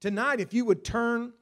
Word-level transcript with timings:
Tonight, 0.00 0.40
if 0.40 0.54
you 0.54 0.64
would 0.64 0.82
turn 0.82 1.34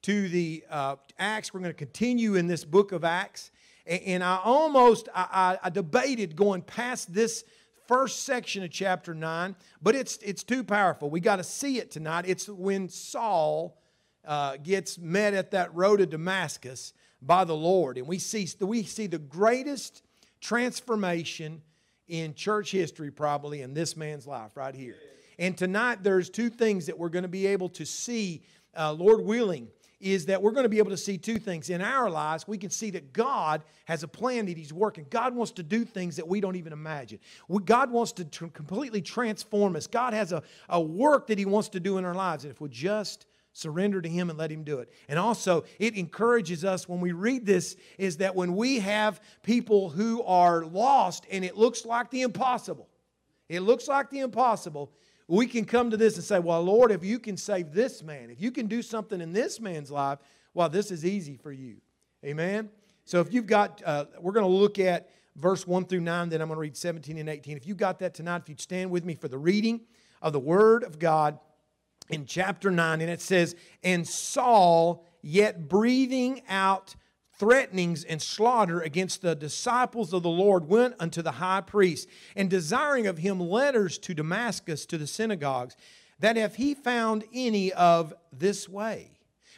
to 0.00 0.28
the 0.30 0.64
uh, 0.70 0.96
Acts, 1.18 1.52
we're 1.52 1.60
going 1.60 1.68
to 1.68 1.76
continue 1.76 2.36
in 2.36 2.46
this 2.46 2.64
book 2.64 2.92
of 2.92 3.04
Acts. 3.04 3.50
And, 3.86 4.02
and 4.04 4.24
I 4.24 4.40
almost 4.42 5.10
I, 5.14 5.58
I, 5.62 5.66
I 5.66 5.68
debated 5.68 6.34
going 6.34 6.62
past 6.62 7.12
this 7.12 7.44
first 7.86 8.24
section 8.24 8.64
of 8.64 8.70
chapter 8.70 9.12
9, 9.12 9.54
but 9.82 9.94
it's, 9.94 10.16
it's 10.18 10.42
too 10.42 10.64
powerful. 10.64 11.10
We 11.10 11.20
got 11.20 11.36
to 11.36 11.44
see 11.44 11.78
it 11.78 11.90
tonight. 11.90 12.24
It's 12.26 12.48
when 12.48 12.88
Saul 12.88 13.76
uh, 14.24 14.56
gets 14.62 14.96
met 14.96 15.34
at 15.34 15.50
that 15.50 15.74
road 15.74 15.98
to 15.98 16.06
Damascus 16.06 16.94
by 17.20 17.44
the 17.44 17.54
Lord. 17.54 17.98
And 17.98 18.06
we 18.06 18.18
see, 18.18 18.48
we 18.60 18.82
see 18.84 19.08
the 19.08 19.18
greatest 19.18 20.02
transformation 20.40 21.60
in 22.08 22.32
church 22.32 22.70
history, 22.70 23.10
probably, 23.10 23.60
in 23.60 23.74
this 23.74 23.94
man's 23.94 24.26
life 24.26 24.56
right 24.56 24.74
here. 24.74 24.96
And 25.38 25.56
tonight, 25.56 26.02
there's 26.02 26.30
two 26.30 26.48
things 26.48 26.86
that 26.86 26.98
we're 26.98 27.08
going 27.08 27.22
to 27.24 27.28
be 27.28 27.46
able 27.46 27.68
to 27.70 27.84
see, 27.84 28.42
uh, 28.76 28.92
Lord 28.92 29.20
willing, 29.20 29.68
is 30.00 30.26
that 30.26 30.42
we're 30.42 30.52
going 30.52 30.64
to 30.64 30.70
be 30.70 30.78
able 30.78 30.90
to 30.90 30.96
see 30.96 31.16
two 31.16 31.38
things. 31.38 31.70
In 31.70 31.80
our 31.80 32.10
lives, 32.10 32.46
we 32.46 32.58
can 32.58 32.70
see 32.70 32.90
that 32.90 33.12
God 33.12 33.62
has 33.86 34.02
a 34.02 34.08
plan 34.08 34.46
that 34.46 34.56
He's 34.56 34.72
working. 34.72 35.06
God 35.08 35.34
wants 35.34 35.52
to 35.52 35.62
do 35.62 35.84
things 35.84 36.16
that 36.16 36.28
we 36.28 36.40
don't 36.40 36.56
even 36.56 36.72
imagine. 36.72 37.18
God 37.64 37.90
wants 37.90 38.12
to 38.12 38.24
tr- 38.24 38.46
completely 38.46 39.00
transform 39.00 39.76
us. 39.76 39.86
God 39.86 40.12
has 40.12 40.32
a, 40.32 40.42
a 40.68 40.80
work 40.80 41.28
that 41.28 41.38
He 41.38 41.46
wants 41.46 41.70
to 41.70 41.80
do 41.80 41.98
in 41.98 42.04
our 42.04 42.14
lives. 42.14 42.44
And 42.44 42.52
if 42.52 42.60
we 42.60 42.68
just 42.68 43.26
surrender 43.52 44.02
to 44.02 44.08
Him 44.08 44.28
and 44.28 44.38
let 44.38 44.52
Him 44.52 44.64
do 44.64 44.80
it. 44.80 44.92
And 45.08 45.18
also, 45.18 45.64
it 45.78 45.96
encourages 45.96 46.64
us 46.64 46.86
when 46.86 47.00
we 47.00 47.12
read 47.12 47.46
this 47.46 47.76
is 47.96 48.18
that 48.18 48.34
when 48.34 48.54
we 48.54 48.80
have 48.80 49.20
people 49.42 49.88
who 49.88 50.22
are 50.24 50.66
lost 50.66 51.26
and 51.30 51.42
it 51.42 51.56
looks 51.56 51.86
like 51.86 52.10
the 52.10 52.20
impossible, 52.20 52.88
it 53.48 53.60
looks 53.60 53.88
like 53.88 54.10
the 54.10 54.20
impossible, 54.20 54.92
we 55.28 55.46
can 55.46 55.64
come 55.64 55.90
to 55.90 55.96
this 55.96 56.16
and 56.16 56.24
say, 56.24 56.38
Well, 56.38 56.62
Lord, 56.62 56.92
if 56.92 57.04
you 57.04 57.18
can 57.18 57.36
save 57.36 57.72
this 57.72 58.02
man, 58.02 58.30
if 58.30 58.40
you 58.40 58.50
can 58.50 58.66
do 58.66 58.82
something 58.82 59.20
in 59.20 59.32
this 59.32 59.60
man's 59.60 59.90
life, 59.90 60.18
well, 60.54 60.68
this 60.68 60.90
is 60.90 61.04
easy 61.04 61.36
for 61.36 61.52
you. 61.52 61.76
Amen? 62.24 62.70
So 63.04 63.20
if 63.20 63.32
you've 63.32 63.46
got, 63.46 63.82
uh, 63.84 64.06
we're 64.20 64.32
going 64.32 64.46
to 64.46 64.52
look 64.52 64.78
at 64.78 65.10
verse 65.36 65.66
1 65.66 65.84
through 65.84 66.00
9, 66.00 66.28
then 66.28 66.40
I'm 66.40 66.48
going 66.48 66.56
to 66.56 66.60
read 66.60 66.76
17 66.76 67.18
and 67.18 67.28
18. 67.28 67.56
If 67.56 67.66
you 67.66 67.74
got 67.74 67.98
that 68.00 68.14
tonight, 68.14 68.42
if 68.42 68.48
you'd 68.48 68.60
stand 68.60 68.90
with 68.90 69.04
me 69.04 69.14
for 69.14 69.28
the 69.28 69.38
reading 69.38 69.82
of 70.22 70.32
the 70.32 70.40
Word 70.40 70.82
of 70.82 70.98
God 70.98 71.38
in 72.08 72.24
chapter 72.26 72.70
9, 72.70 73.00
and 73.00 73.10
it 73.10 73.20
says, 73.20 73.54
And 73.82 74.06
Saul, 74.06 75.04
yet 75.22 75.68
breathing 75.68 76.42
out 76.48 76.96
threatenings 77.38 78.04
and 78.04 78.20
slaughter 78.20 78.80
against 78.80 79.22
the 79.22 79.34
disciples 79.34 80.12
of 80.12 80.22
the 80.22 80.28
Lord 80.28 80.68
went 80.68 80.94
unto 80.98 81.22
the 81.22 81.32
high 81.32 81.60
priest, 81.60 82.08
and 82.34 82.48
desiring 82.48 83.06
of 83.06 83.18
him 83.18 83.40
letters 83.40 83.98
to 83.98 84.14
Damascus 84.14 84.86
to 84.86 84.98
the 84.98 85.06
synagogues, 85.06 85.76
that 86.18 86.36
if 86.36 86.56
he 86.56 86.74
found 86.74 87.24
any 87.32 87.72
of 87.72 88.14
this 88.32 88.68
way, 88.68 89.12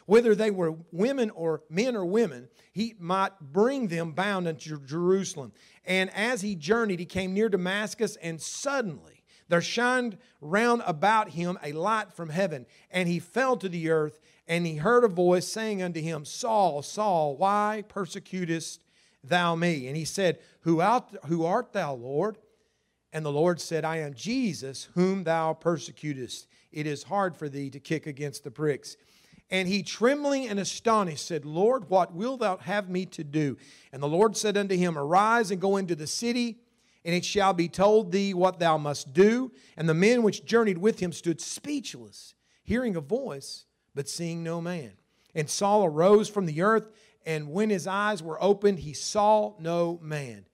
whether 0.06 0.34
they 0.34 0.50
were 0.50 0.74
women 0.90 1.30
or 1.30 1.62
men 1.68 1.94
or 1.94 2.06
women, 2.06 2.48
he 2.72 2.94
might 2.98 3.38
bring 3.40 3.88
them 3.88 4.12
bound 4.12 4.48
unto 4.48 4.80
Jerusalem. 4.84 5.52
And 5.84 6.10
as 6.14 6.40
he 6.40 6.54
journeyed, 6.54 6.98
he 6.98 7.04
came 7.04 7.34
near 7.34 7.48
Damascus, 7.48 8.16
and 8.16 8.40
suddenly 8.40 9.22
there 9.48 9.60
shined 9.60 10.18
round 10.40 10.82
about 10.86 11.30
him 11.30 11.58
a 11.62 11.72
light 11.72 12.12
from 12.12 12.30
heaven, 12.30 12.66
and 12.90 13.08
he 13.08 13.18
fell 13.18 13.56
to 13.58 13.68
the 13.68 13.90
earth 13.90 14.18
and 14.48 14.66
he 14.66 14.76
heard 14.76 15.04
a 15.04 15.08
voice 15.08 15.46
saying 15.46 15.82
unto 15.82 16.00
him, 16.00 16.24
Saul, 16.24 16.80
Saul, 16.80 17.36
why 17.36 17.84
persecutest 17.86 18.82
thou 19.22 19.54
me? 19.54 19.86
And 19.86 19.96
he 19.96 20.06
said, 20.06 20.38
Who 20.62 20.80
art, 20.80 21.14
who 21.26 21.44
art 21.44 21.74
thou, 21.74 21.94
Lord? 21.94 22.38
And 23.12 23.24
the 23.24 23.32
Lord 23.32 23.60
said, 23.60 23.84
I 23.84 23.98
am 23.98 24.14
Jesus, 24.14 24.88
whom 24.94 25.24
thou 25.24 25.52
persecutest. 25.52 26.46
It 26.72 26.86
is 26.86 27.04
hard 27.04 27.36
for 27.36 27.48
thee 27.48 27.68
to 27.70 27.80
kick 27.80 28.06
against 28.06 28.42
the 28.42 28.50
pricks. 28.50 28.96
And 29.50 29.68
he, 29.68 29.82
trembling 29.82 30.48
and 30.48 30.58
astonished, 30.58 31.26
said, 31.26 31.44
Lord, 31.44 31.88
what 31.88 32.14
wilt 32.14 32.40
thou 32.40 32.56
have 32.58 32.88
me 32.88 33.06
to 33.06 33.24
do? 33.24 33.56
And 33.92 34.02
the 34.02 34.08
Lord 34.08 34.36
said 34.36 34.56
unto 34.56 34.76
him, 34.76 34.98
Arise 34.98 35.50
and 35.50 35.60
go 35.60 35.76
into 35.76 35.94
the 35.94 36.06
city, 36.06 36.58
and 37.04 37.14
it 37.14 37.24
shall 37.24 37.54
be 37.54 37.68
told 37.68 38.12
thee 38.12 38.34
what 38.34 38.58
thou 38.58 38.76
must 38.76 39.14
do. 39.14 39.52
And 39.76 39.88
the 39.88 39.94
men 39.94 40.22
which 40.22 40.44
journeyed 40.44 40.78
with 40.78 41.00
him 41.00 41.12
stood 41.12 41.40
speechless, 41.40 42.34
hearing 42.62 42.94
a 42.96 43.00
voice 43.00 43.64
but 43.98 44.08
seeing 44.08 44.44
no 44.44 44.60
man. 44.60 44.92
And 45.34 45.50
Saul 45.50 45.84
arose 45.84 46.28
from 46.28 46.46
the 46.46 46.62
earth, 46.62 46.88
and 47.26 47.50
when 47.50 47.68
his 47.68 47.88
eyes 47.88 48.22
were 48.22 48.40
opened, 48.40 48.78
he 48.78 48.92
saw 48.92 49.54
no 49.58 49.98
man. 50.00 50.44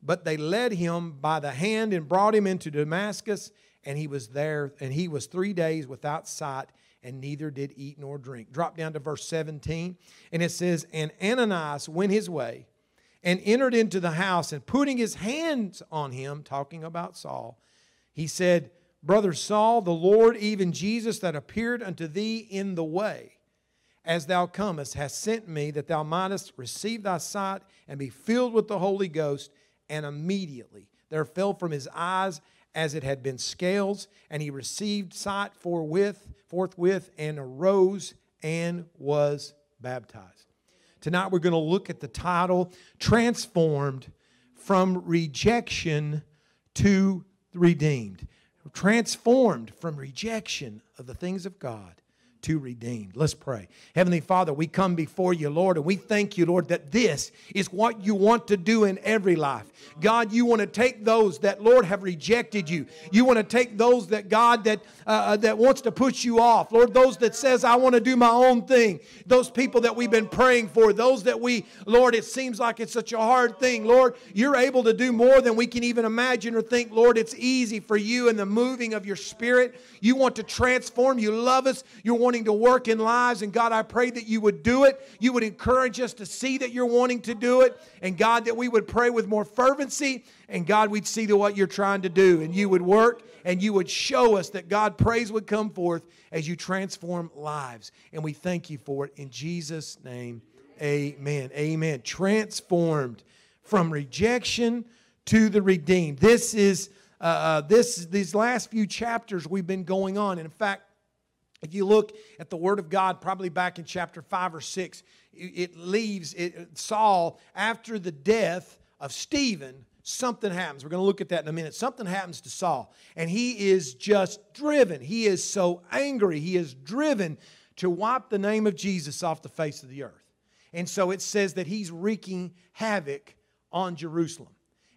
But 0.00 0.24
they 0.24 0.36
led 0.36 0.70
him 0.70 1.18
by 1.20 1.40
the 1.40 1.50
hand 1.50 1.92
and 1.92 2.08
brought 2.08 2.32
him 2.32 2.46
into 2.46 2.70
Damascus, 2.70 3.50
and 3.84 3.98
he 3.98 4.06
was 4.06 4.28
there, 4.28 4.72
and 4.78 4.92
he 4.92 5.08
was 5.08 5.26
three 5.26 5.52
days 5.52 5.88
without 5.88 6.28
sight, 6.28 6.66
and 7.02 7.20
neither 7.20 7.50
did 7.50 7.72
eat 7.74 7.98
nor 7.98 8.18
drink. 8.18 8.52
Drop 8.52 8.76
down 8.76 8.92
to 8.92 9.00
verse 9.00 9.26
17, 9.26 9.96
and 10.30 10.40
it 10.40 10.52
says, 10.52 10.86
And 10.92 11.10
Ananias 11.20 11.88
went 11.88 12.12
his 12.12 12.30
way 12.30 12.66
and 13.24 13.40
entered 13.44 13.74
into 13.74 13.98
the 13.98 14.12
house, 14.12 14.52
and 14.52 14.64
putting 14.64 14.96
his 14.96 15.16
hands 15.16 15.82
on 15.90 16.12
him, 16.12 16.44
talking 16.44 16.84
about 16.84 17.16
Saul, 17.16 17.58
he 18.12 18.28
said, 18.28 18.70
Brother 19.02 19.32
Saul, 19.32 19.82
the 19.82 19.90
Lord, 19.90 20.36
even 20.36 20.72
Jesus 20.72 21.18
that 21.20 21.34
appeared 21.34 21.82
unto 21.82 22.06
thee 22.06 22.38
in 22.38 22.76
the 22.76 22.84
way, 22.84 23.32
as 24.04 24.26
thou 24.26 24.46
comest, 24.46 24.94
hath 24.94 25.12
sent 25.12 25.48
me 25.48 25.70
that 25.72 25.88
thou 25.88 26.02
mightest 26.04 26.52
receive 26.56 27.02
thy 27.02 27.18
sight 27.18 27.62
and 27.88 27.98
be 27.98 28.10
filled 28.10 28.52
with 28.52 28.68
the 28.68 28.78
Holy 28.78 29.08
Ghost. 29.08 29.50
And 29.88 30.06
immediately 30.06 30.88
there 31.10 31.24
fell 31.24 31.52
from 31.52 31.72
his 31.72 31.88
eyes 31.94 32.40
as 32.74 32.94
it 32.94 33.02
had 33.02 33.22
been 33.22 33.38
scales, 33.38 34.08
and 34.30 34.40
he 34.40 34.50
received 34.50 35.12
sight 35.12 35.54
forthwith, 35.54 36.28
forthwith 36.46 37.10
and 37.18 37.38
arose 37.38 38.14
and 38.42 38.86
was 38.98 39.54
baptized. 39.80 40.52
Tonight 41.00 41.32
we're 41.32 41.40
going 41.40 41.52
to 41.52 41.58
look 41.58 41.90
at 41.90 42.00
the 42.00 42.08
title 42.08 42.72
Transformed 42.98 44.10
from 44.54 45.04
Rejection 45.04 46.22
to 46.74 47.24
Redeemed 47.52 48.26
transformed 48.72 49.72
from 49.80 49.96
rejection 49.96 50.82
of 50.98 51.06
the 51.06 51.14
things 51.14 51.46
of 51.46 51.58
God 51.58 52.01
to 52.42 52.58
redeemed. 52.58 53.16
Let's 53.16 53.34
pray. 53.34 53.68
Heavenly 53.94 54.20
Father, 54.20 54.52
we 54.52 54.66
come 54.66 54.94
before 54.94 55.32
you, 55.32 55.48
Lord, 55.48 55.76
and 55.76 55.86
we 55.86 55.96
thank 55.96 56.36
you, 56.36 56.46
Lord, 56.46 56.68
that 56.68 56.90
this 56.92 57.32
is 57.54 57.72
what 57.72 58.04
you 58.04 58.14
want 58.14 58.48
to 58.48 58.56
do 58.56 58.84
in 58.84 58.98
every 59.02 59.36
life. 59.36 59.66
God, 60.00 60.32
you 60.32 60.44
want 60.44 60.60
to 60.60 60.66
take 60.66 61.04
those 61.04 61.38
that, 61.40 61.62
Lord, 61.62 61.84
have 61.84 62.02
rejected 62.02 62.68
you. 62.68 62.86
You 63.10 63.24
want 63.24 63.38
to 63.38 63.44
take 63.44 63.78
those 63.78 64.08
that, 64.08 64.28
God, 64.28 64.64
that, 64.64 64.80
uh, 65.06 65.10
uh, 65.10 65.36
that 65.38 65.56
wants 65.56 65.80
to 65.82 65.92
push 65.92 66.24
you 66.24 66.40
off. 66.40 66.72
Lord, 66.72 66.92
those 66.94 67.16
that 67.18 67.34
says, 67.34 67.64
I 67.64 67.76
want 67.76 67.94
to 67.94 68.00
do 68.00 68.16
my 68.16 68.30
own 68.30 68.66
thing. 68.66 69.00
Those 69.26 69.50
people 69.50 69.80
that 69.82 69.94
we've 69.94 70.10
been 70.10 70.28
praying 70.28 70.68
for. 70.68 70.92
Those 70.92 71.22
that 71.24 71.40
we, 71.40 71.64
Lord, 71.86 72.14
it 72.14 72.24
seems 72.24 72.58
like 72.58 72.80
it's 72.80 72.92
such 72.92 73.12
a 73.12 73.18
hard 73.18 73.58
thing. 73.58 73.84
Lord, 73.84 74.14
you're 74.34 74.56
able 74.56 74.82
to 74.84 74.92
do 74.92 75.12
more 75.12 75.40
than 75.40 75.56
we 75.56 75.66
can 75.66 75.84
even 75.84 76.04
imagine 76.04 76.54
or 76.54 76.62
think. 76.62 76.92
Lord, 76.92 77.18
it's 77.18 77.34
easy 77.36 77.80
for 77.80 77.96
you 77.96 78.28
in 78.28 78.36
the 78.36 78.46
moving 78.46 78.94
of 78.94 79.06
your 79.06 79.16
spirit. 79.16 79.80
You 80.00 80.16
want 80.16 80.36
to 80.36 80.42
transform. 80.42 81.18
You 81.18 81.32
love 81.32 81.66
us. 81.66 81.84
You're 82.02 82.14
wanting 82.32 82.44
to 82.46 82.52
work 82.54 82.88
in 82.88 82.98
lives. 82.98 83.42
And 83.42 83.52
God, 83.52 83.72
I 83.72 83.82
pray 83.82 84.08
that 84.08 84.26
you 84.26 84.40
would 84.40 84.62
do 84.62 84.84
it. 84.84 85.06
You 85.20 85.34
would 85.34 85.42
encourage 85.42 86.00
us 86.00 86.14
to 86.14 86.24
see 86.24 86.56
that 86.58 86.72
you're 86.72 86.86
wanting 86.86 87.20
to 87.22 87.34
do 87.34 87.60
it. 87.60 87.78
And 88.00 88.16
God, 88.16 88.46
that 88.46 88.56
we 88.56 88.68
would 88.68 88.88
pray 88.88 89.10
with 89.10 89.28
more 89.28 89.44
fervency. 89.44 90.24
And 90.48 90.66
God, 90.66 90.90
we'd 90.90 91.06
see 91.06 91.26
to 91.26 91.36
what 91.36 91.58
you're 91.58 91.66
trying 91.66 92.00
to 92.02 92.08
do. 92.08 92.40
And 92.40 92.54
you 92.54 92.70
would 92.70 92.80
work 92.80 93.20
and 93.44 93.62
you 93.62 93.74
would 93.74 93.90
show 93.90 94.38
us 94.38 94.48
that 94.50 94.70
God 94.70 94.96
praise 94.96 95.30
would 95.30 95.46
come 95.46 95.68
forth 95.68 96.06
as 96.30 96.48
you 96.48 96.56
transform 96.56 97.30
lives. 97.34 97.92
And 98.14 98.24
we 98.24 98.32
thank 98.32 98.70
you 98.70 98.78
for 98.78 99.04
it 99.04 99.12
in 99.16 99.28
Jesus' 99.28 99.98
name. 100.02 100.40
Amen. 100.80 101.50
Amen. 101.52 102.00
Transformed 102.00 103.22
from 103.60 103.92
rejection 103.92 104.86
to 105.26 105.50
the 105.50 105.60
redeemed. 105.60 106.16
This 106.16 106.54
is 106.54 106.88
uh, 107.20 107.24
uh 107.24 107.60
this 107.60 108.06
these 108.06 108.34
last 108.34 108.70
few 108.70 108.86
chapters 108.86 109.46
we've 109.46 109.66
been 109.66 109.84
going 109.84 110.16
on. 110.16 110.38
And 110.38 110.46
in 110.46 110.50
fact, 110.50 110.84
if 111.62 111.74
you 111.74 111.86
look 111.86 112.16
at 112.38 112.50
the 112.50 112.56
Word 112.56 112.78
of 112.78 112.90
God, 112.90 113.20
probably 113.20 113.48
back 113.48 113.78
in 113.78 113.84
chapter 113.84 114.20
5 114.20 114.56
or 114.56 114.60
6, 114.60 115.02
it 115.32 115.76
leaves 115.76 116.34
it, 116.34 116.76
Saul 116.76 117.40
after 117.54 117.98
the 117.98 118.12
death 118.12 118.78
of 119.00 119.12
Stephen. 119.12 119.86
Something 120.02 120.50
happens. 120.50 120.82
We're 120.82 120.90
going 120.90 121.02
to 121.02 121.06
look 121.06 121.20
at 121.20 121.28
that 121.28 121.42
in 121.42 121.48
a 121.48 121.52
minute. 121.52 121.74
Something 121.74 122.06
happens 122.06 122.40
to 122.40 122.50
Saul, 122.50 122.92
and 123.14 123.30
he 123.30 123.70
is 123.70 123.94
just 123.94 124.52
driven. 124.52 125.00
He 125.00 125.26
is 125.26 125.44
so 125.44 125.82
angry. 125.92 126.40
He 126.40 126.56
is 126.56 126.74
driven 126.74 127.38
to 127.76 127.88
wipe 127.88 128.28
the 128.28 128.38
name 128.38 128.66
of 128.66 128.74
Jesus 128.74 129.22
off 129.22 129.42
the 129.42 129.48
face 129.48 129.84
of 129.84 129.88
the 129.88 130.02
earth. 130.02 130.24
And 130.72 130.88
so 130.88 131.12
it 131.12 131.22
says 131.22 131.54
that 131.54 131.68
he's 131.68 131.90
wreaking 131.90 132.54
havoc 132.72 133.36
on 133.70 133.94
Jerusalem. 133.94 134.48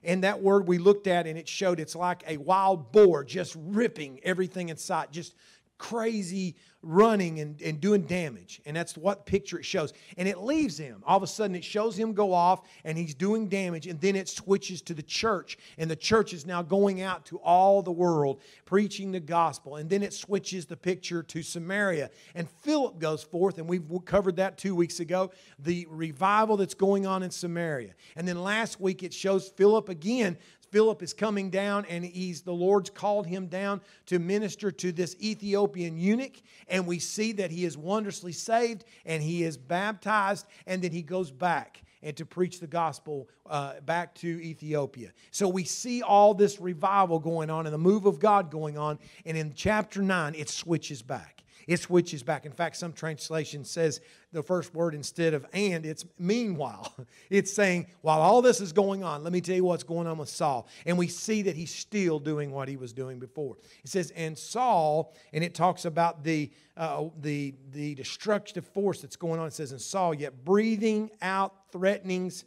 And 0.03 0.23
that 0.23 0.41
word 0.41 0.67
we 0.67 0.77
looked 0.77 1.07
at, 1.07 1.25
and 1.27 1.37
it 1.37 1.47
showed 1.47 1.79
it's 1.79 1.95
like 1.95 2.23
a 2.27 2.37
wild 2.37 2.91
boar 2.91 3.23
just 3.23 3.55
ripping 3.59 4.19
everything 4.23 4.69
in 4.69 4.77
sight, 4.77 5.11
just 5.11 5.35
crazy 5.77 6.55
running 6.85 7.39
and, 7.39 7.59
and 7.61 7.81
doing 7.81 8.03
damage. 8.03 8.61
And 8.65 8.77
that's 8.77 8.95
what 8.95 9.25
picture 9.25 9.57
it 9.57 9.65
shows. 9.65 9.91
And 10.17 10.27
it 10.27 10.39
leaves 10.39 10.77
him. 10.77 11.01
All 11.05 11.17
of 11.17 11.23
a 11.23 11.27
sudden, 11.27 11.55
it 11.55 11.63
shows 11.63 11.97
him 11.97 12.13
go 12.13 12.31
off 12.31 12.61
and 12.83 12.97
he's 12.97 13.15
doing 13.15 13.49
damage. 13.49 13.87
And 13.87 13.99
then 13.99 14.15
it 14.15 14.29
switches 14.29 14.81
to 14.83 14.93
the 14.93 15.01
church. 15.01 15.57
And 15.77 15.89
the 15.89 15.95
church 15.95 16.33
is 16.33 16.45
now 16.45 16.61
going 16.61 17.01
out 17.01 17.25
to 17.27 17.37
all 17.39 17.81
the 17.81 17.91
world 17.91 18.41
preaching 18.65 19.11
the 19.11 19.19
gospel. 19.19 19.77
And 19.77 19.89
then 19.89 20.03
it 20.03 20.13
switches 20.13 20.67
the 20.67 20.77
picture 20.77 21.23
to 21.23 21.41
Samaria. 21.41 22.11
And 22.35 22.47
Philip 22.49 22.99
goes 22.99 23.23
forth, 23.23 23.57
and 23.57 23.67
we've 23.67 23.83
covered 24.05 24.35
that 24.35 24.57
two 24.57 24.75
weeks 24.75 24.99
ago 24.99 25.31
the 25.57 25.87
revival 25.89 26.57
that's 26.57 26.75
going 26.75 27.07
on 27.07 27.23
in 27.23 27.31
Samaria. 27.31 27.95
And 28.15 28.27
then 28.27 28.41
last 28.41 28.79
week, 28.79 29.01
it 29.01 29.13
shows 29.13 29.49
Philip 29.49 29.89
again 29.89 30.37
Philip 30.75 31.01
is 31.01 31.13
coming 31.13 31.49
down 31.49 31.85
and 31.85 32.03
he's 32.03 32.41
the 32.41 32.51
Lord's 32.51 32.89
called 32.89 33.25
him 33.25 33.47
down 33.47 33.79
to 34.07 34.19
minister 34.19 34.73
to 34.73 34.91
this 34.91 35.15
Ethiopian 35.21 35.97
eunuch 35.97 36.41
and 36.67 36.85
we 36.85 36.99
see 36.99 37.31
that 37.31 37.49
he 37.49 37.63
is 37.63 37.77
wondrously 37.77 38.33
saved 38.33 38.83
and 39.05 39.23
he 39.23 39.45
is 39.45 39.55
baptized 39.55 40.45
and 40.67 40.81
then 40.81 40.91
he 40.91 41.01
goes 41.01 41.31
back 41.31 41.81
and 42.03 42.17
to 42.17 42.25
preach 42.25 42.59
the 42.59 42.67
gospel 42.67 43.29
uh, 43.49 43.79
back 43.85 44.13
to 44.15 44.27
Ethiopia. 44.27 45.13
So 45.31 45.47
we 45.47 45.63
see 45.63 46.01
all 46.01 46.33
this 46.33 46.59
revival 46.59 47.19
going 47.19 47.49
on 47.49 47.67
and 47.67 47.73
the 47.73 47.77
move 47.77 48.05
of 48.05 48.19
God 48.19 48.51
going 48.51 48.77
on 48.77 48.99
and 49.25 49.37
in 49.37 49.53
chapter 49.55 50.01
9 50.01 50.35
it 50.35 50.49
switches 50.49 51.01
back. 51.01 51.34
It 51.67 51.79
switches 51.79 52.21
back. 52.21 52.45
In 52.45 52.51
fact, 52.51 52.77
some 52.77 52.93
translation 52.93 53.63
says 53.63 54.01
the 54.31 54.43
first 54.43 54.73
word 54.75 54.93
instead 54.93 55.33
of 55.33 55.45
and, 55.53 55.85
it's 55.85 56.05
meanwhile. 56.19 56.93
It's 57.29 57.51
saying, 57.51 57.87
while 58.01 58.21
all 58.21 58.41
this 58.41 58.61
is 58.61 58.71
going 58.71 59.03
on, 59.03 59.23
let 59.23 59.33
me 59.33 59.41
tell 59.41 59.55
you 59.55 59.63
what's 59.63 59.83
going 59.83 60.05
on 60.05 60.17
with 60.17 60.29
Saul. 60.29 60.67
And 60.85 60.97
we 60.97 61.07
see 61.07 61.41
that 61.43 61.55
he's 61.55 61.73
still 61.73 62.19
doing 62.19 62.51
what 62.51 62.67
he 62.67 62.77
was 62.77 62.93
doing 62.93 63.19
before. 63.19 63.57
It 63.83 63.89
says, 63.89 64.11
and 64.11 64.37
Saul, 64.37 65.15
and 65.33 65.43
it 65.43 65.55
talks 65.55 65.85
about 65.85 66.23
the, 66.23 66.51
uh, 66.77 67.05
the, 67.21 67.55
the 67.71 67.95
destructive 67.95 68.65
force 68.67 69.01
that's 69.01 69.15
going 69.15 69.39
on. 69.39 69.47
It 69.47 69.53
says, 69.53 69.71
and 69.71 69.81
Saul, 69.81 70.13
yet 70.13 70.45
breathing 70.45 71.09
out 71.21 71.53
threatenings 71.71 72.45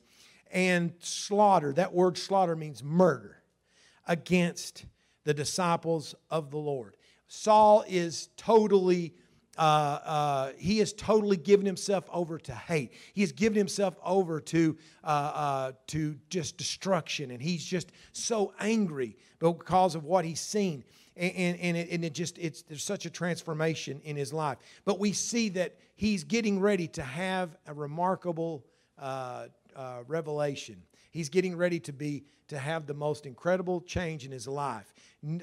and 0.51 0.93
slaughter. 1.01 1.73
That 1.73 1.93
word 1.93 2.17
slaughter 2.17 2.55
means 2.55 2.83
murder 2.83 3.43
against 4.07 4.85
the 5.25 5.35
disciples 5.35 6.15
of 6.31 6.51
the 6.51 6.59
Lord. 6.59 6.97
Saul 7.29 7.85
is 7.87 8.31
totally, 8.39 9.15
uh, 9.59 9.61
uh, 9.61 10.53
he 10.57 10.79
has 10.79 10.93
totally 10.95 11.37
given 11.37 11.67
himself 11.67 12.05
over 12.11 12.39
to 12.39 12.55
hate. 12.55 12.93
He 13.13 13.21
has 13.21 13.33
given 13.33 13.57
himself 13.57 13.95
over 14.03 14.41
to, 14.41 14.77
uh, 15.05 15.07
uh, 15.07 15.73
to 15.89 16.17
just 16.31 16.57
destruction. 16.57 17.31
And 17.31 17.41
he's 17.41 17.65
just 17.65 17.93
so 18.13 18.55
angry 18.59 19.17
because 19.39 19.95
of 19.95 20.05
what 20.05 20.25
he's 20.25 20.41
seen. 20.41 20.85
And, 21.17 21.59
and, 21.59 21.77
it, 21.77 21.91
and 21.91 22.05
it 22.05 22.15
just, 22.15 22.39
it's, 22.39 22.63
there's 22.63 22.83
such 22.83 23.05
a 23.05 23.11
transformation 23.11 24.01
in 24.05 24.17
his 24.17 24.33
life. 24.33 24.59
But 24.85 24.99
we 24.99 25.13
see 25.13 25.51
that 25.51 25.77
he's 25.97 26.25
getting 26.25 26.61
ready 26.61 26.89
to 26.89 27.03
have 27.03 27.57
a 27.67 27.75
remarkable 27.75 28.65
uh, 28.99 29.49
uh, 29.77 29.99
revelation. 30.07 30.83
He's 31.11 31.29
getting 31.29 31.57
ready 31.57 31.81
to 31.81 31.93
be 31.93 32.25
to 32.49 32.59
have 32.59 32.87
the 32.87 32.95
most 32.95 33.27
incredible 33.27 33.81
change 33.83 34.25
in 34.25 34.33
his 34.33 34.49
life. 34.49 34.93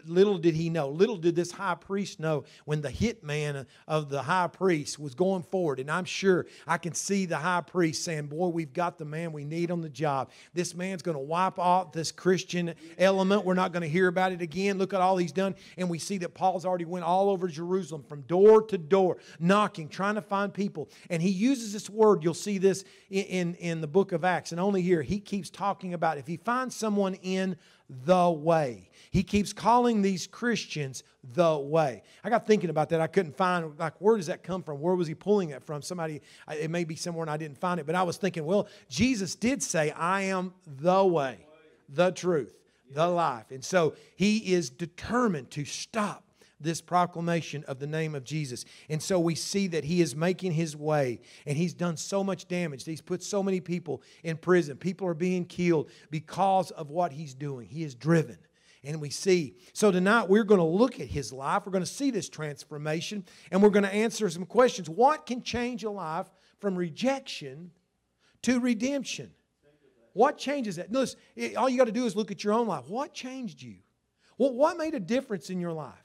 Little 0.06 0.38
did 0.38 0.56
he 0.56 0.70
know, 0.70 0.88
little 0.88 1.18
did 1.18 1.36
this 1.36 1.52
high 1.52 1.76
priest 1.76 2.18
know 2.18 2.46
when 2.64 2.82
the 2.82 2.90
hitman 2.90 3.66
of 3.90 4.08
the 4.08 4.22
high 4.22 4.48
priest 4.48 4.98
was 4.98 5.14
going 5.14 5.44
forward. 5.44 5.82
And 5.82 5.92
I'm 5.92 6.06
sure 6.06 6.46
I 6.66 6.78
can 6.78 6.94
see 6.94 7.26
the 7.26 7.36
high 7.36 7.60
priest 7.60 8.06
saying, 8.06 8.28
Boy, 8.28 8.48
we've 8.48 8.72
got 8.72 8.98
the 8.98 9.04
man 9.04 9.34
we 9.34 9.44
need 9.44 9.72
on 9.72 9.82
the 9.82 9.90
job. 9.90 10.32
This 10.54 10.74
man's 10.74 11.02
going 11.02 11.18
to 11.18 11.24
wipe 11.24 11.60
off 11.60 11.92
this 11.92 12.14
Christian 12.14 12.74
element. 12.98 13.44
We're 13.44 13.54
not 13.54 13.74
going 13.74 13.82
to 13.82 13.90
hear 13.90 14.08
about 14.08 14.32
it 14.32 14.42
again. 14.42 14.78
Look 14.78 14.94
at 14.94 15.02
all 15.02 15.18
he's 15.18 15.34
done. 15.34 15.56
And 15.78 15.90
we 15.90 16.00
see 16.00 16.20
that 16.20 16.34
Paul's 16.34 16.66
already 16.66 16.86
went 16.86 17.04
all 17.04 17.30
over 17.30 17.50
Jerusalem 17.50 18.04
from 18.08 18.22
door 18.22 18.62
to 18.68 18.78
door, 18.78 19.18
knocking, 19.42 19.90
trying 19.90 20.16
to 20.16 20.22
find 20.22 20.54
people. 20.54 20.90
And 21.10 21.22
he 21.22 21.30
uses 21.30 21.74
this 21.74 21.90
word, 21.90 22.24
you'll 22.24 22.34
see 22.34 22.60
this 22.60 22.86
in, 23.10 23.26
in, 23.26 23.56
in 23.56 23.82
the 23.82 23.88
book 23.88 24.14
of 24.14 24.24
Acts, 24.24 24.54
and 24.54 24.62
only 24.62 24.82
here, 24.82 25.02
he 25.02 25.20
keeps 25.20 25.50
talking 25.50 25.94
about 25.94 26.18
if 26.18 26.28
he 26.28 26.38
finds 26.38 26.76
someone 26.76 26.95
in 27.22 27.58
the 27.90 28.32
way. 28.32 28.90
He 29.12 29.24
keeps 29.24 29.54
calling 29.54 30.02
these 30.02 30.28
Christians 30.28 31.04
the 31.34 31.58
way. 31.58 32.04
I 32.24 32.30
got 32.30 32.46
thinking 32.48 32.70
about 32.70 32.90
that. 32.90 33.02
I 33.02 33.08
couldn't 33.08 33.38
find, 33.38 33.78
like, 33.80 33.94
where 34.00 34.18
does 34.18 34.28
that 34.28 34.44
come 34.44 34.64
from? 34.64 34.80
Where 34.80 34.96
was 34.96 35.08
he 35.08 35.16
pulling 35.16 35.52
it 35.52 35.64
from? 35.64 35.82
Somebody, 35.82 36.22
it 36.52 36.70
may 36.70 36.84
be 36.84 36.96
somewhere 36.96 37.24
and 37.24 37.32
I 37.32 37.38
didn't 37.38 37.60
find 37.60 37.80
it, 37.80 37.86
but 37.86 37.96
I 37.96 38.04
was 38.04 38.18
thinking, 38.18 38.46
well, 38.46 38.68
Jesus 38.90 39.36
did 39.36 39.64
say, 39.64 39.92
I 39.92 40.24
am 40.24 40.54
the 40.66 41.06
way, 41.06 41.46
the 41.88 42.12
truth, 42.12 42.56
the 42.92 43.08
life. 43.08 43.52
And 43.52 43.64
so 43.64 43.96
he 44.16 44.54
is 44.54 44.70
determined 44.70 45.52
to 45.52 45.66
stop 45.66 46.25
this 46.60 46.82
proclamation 46.82 47.64
of 47.66 47.80
the 47.80 47.88
name 47.88 48.16
of 48.16 48.24
Jesus. 48.24 48.66
And 48.90 49.02
so 49.02 49.20
we 49.20 49.36
see 49.36 49.68
that 49.68 49.84
he 49.84 50.02
is 50.02 50.16
making 50.16 50.54
his 50.54 50.76
way 50.76 51.20
and 51.46 51.58
he's 51.58 51.74
done 51.74 51.98
so 51.98 52.24
much 52.24 52.48
damage. 52.48 52.86
He's 52.86 53.02
put 53.02 53.22
so 53.22 53.44
many 53.44 53.60
people 53.60 54.02
in 54.24 54.38
prison. 54.38 54.78
People 54.78 55.08
are 55.08 55.14
being 55.14 55.46
killed 55.46 55.90
because 56.10 56.72
of 56.72 56.90
what 56.90 57.12
he's 57.12 57.34
doing. 57.34 57.68
He 57.68 57.84
is 57.84 57.96
driven. 57.96 58.38
And 58.84 59.02
we 59.02 59.10
see. 59.10 59.56
So 59.74 59.92
tonight 59.92 60.30
we're 60.30 60.44
going 60.44 60.60
to 60.60 60.66
look 60.66 61.00
at 61.00 61.08
his 61.08 61.34
life. 61.34 61.64
We're 61.66 61.72
going 61.72 61.84
to 61.84 61.90
see 61.90 62.12
this 62.12 62.30
transformation 62.30 63.26
and 63.52 63.62
we're 63.62 63.70
going 63.70 63.84
to 63.84 63.94
answer 63.94 64.30
some 64.30 64.46
questions. 64.46 64.90
What 64.90 65.26
can 65.26 65.42
change 65.42 65.84
a 65.84 65.90
life 65.90 66.28
from 66.60 66.76
rejection 66.76 67.72
to 68.44 68.60
redemption? 68.60 69.32
What 70.14 70.38
changes 70.38 70.78
that? 70.78 70.92
Notice, 70.92 71.18
all 71.58 71.68
you 71.68 71.78
got 71.78 71.86
to 71.86 71.92
do 71.92 72.06
is 72.06 72.16
look 72.16 72.32
at 72.32 72.44
your 72.44 72.54
own 72.54 72.68
life. 72.68 72.88
What 72.88 73.14
changed 73.14 73.62
you? 73.62 73.76
Well, 74.38 74.54
what 74.54 74.78
made 74.78 74.94
a 74.94 75.00
difference 75.00 75.50
in 75.50 75.60
your 75.60 75.74
life? 75.74 76.05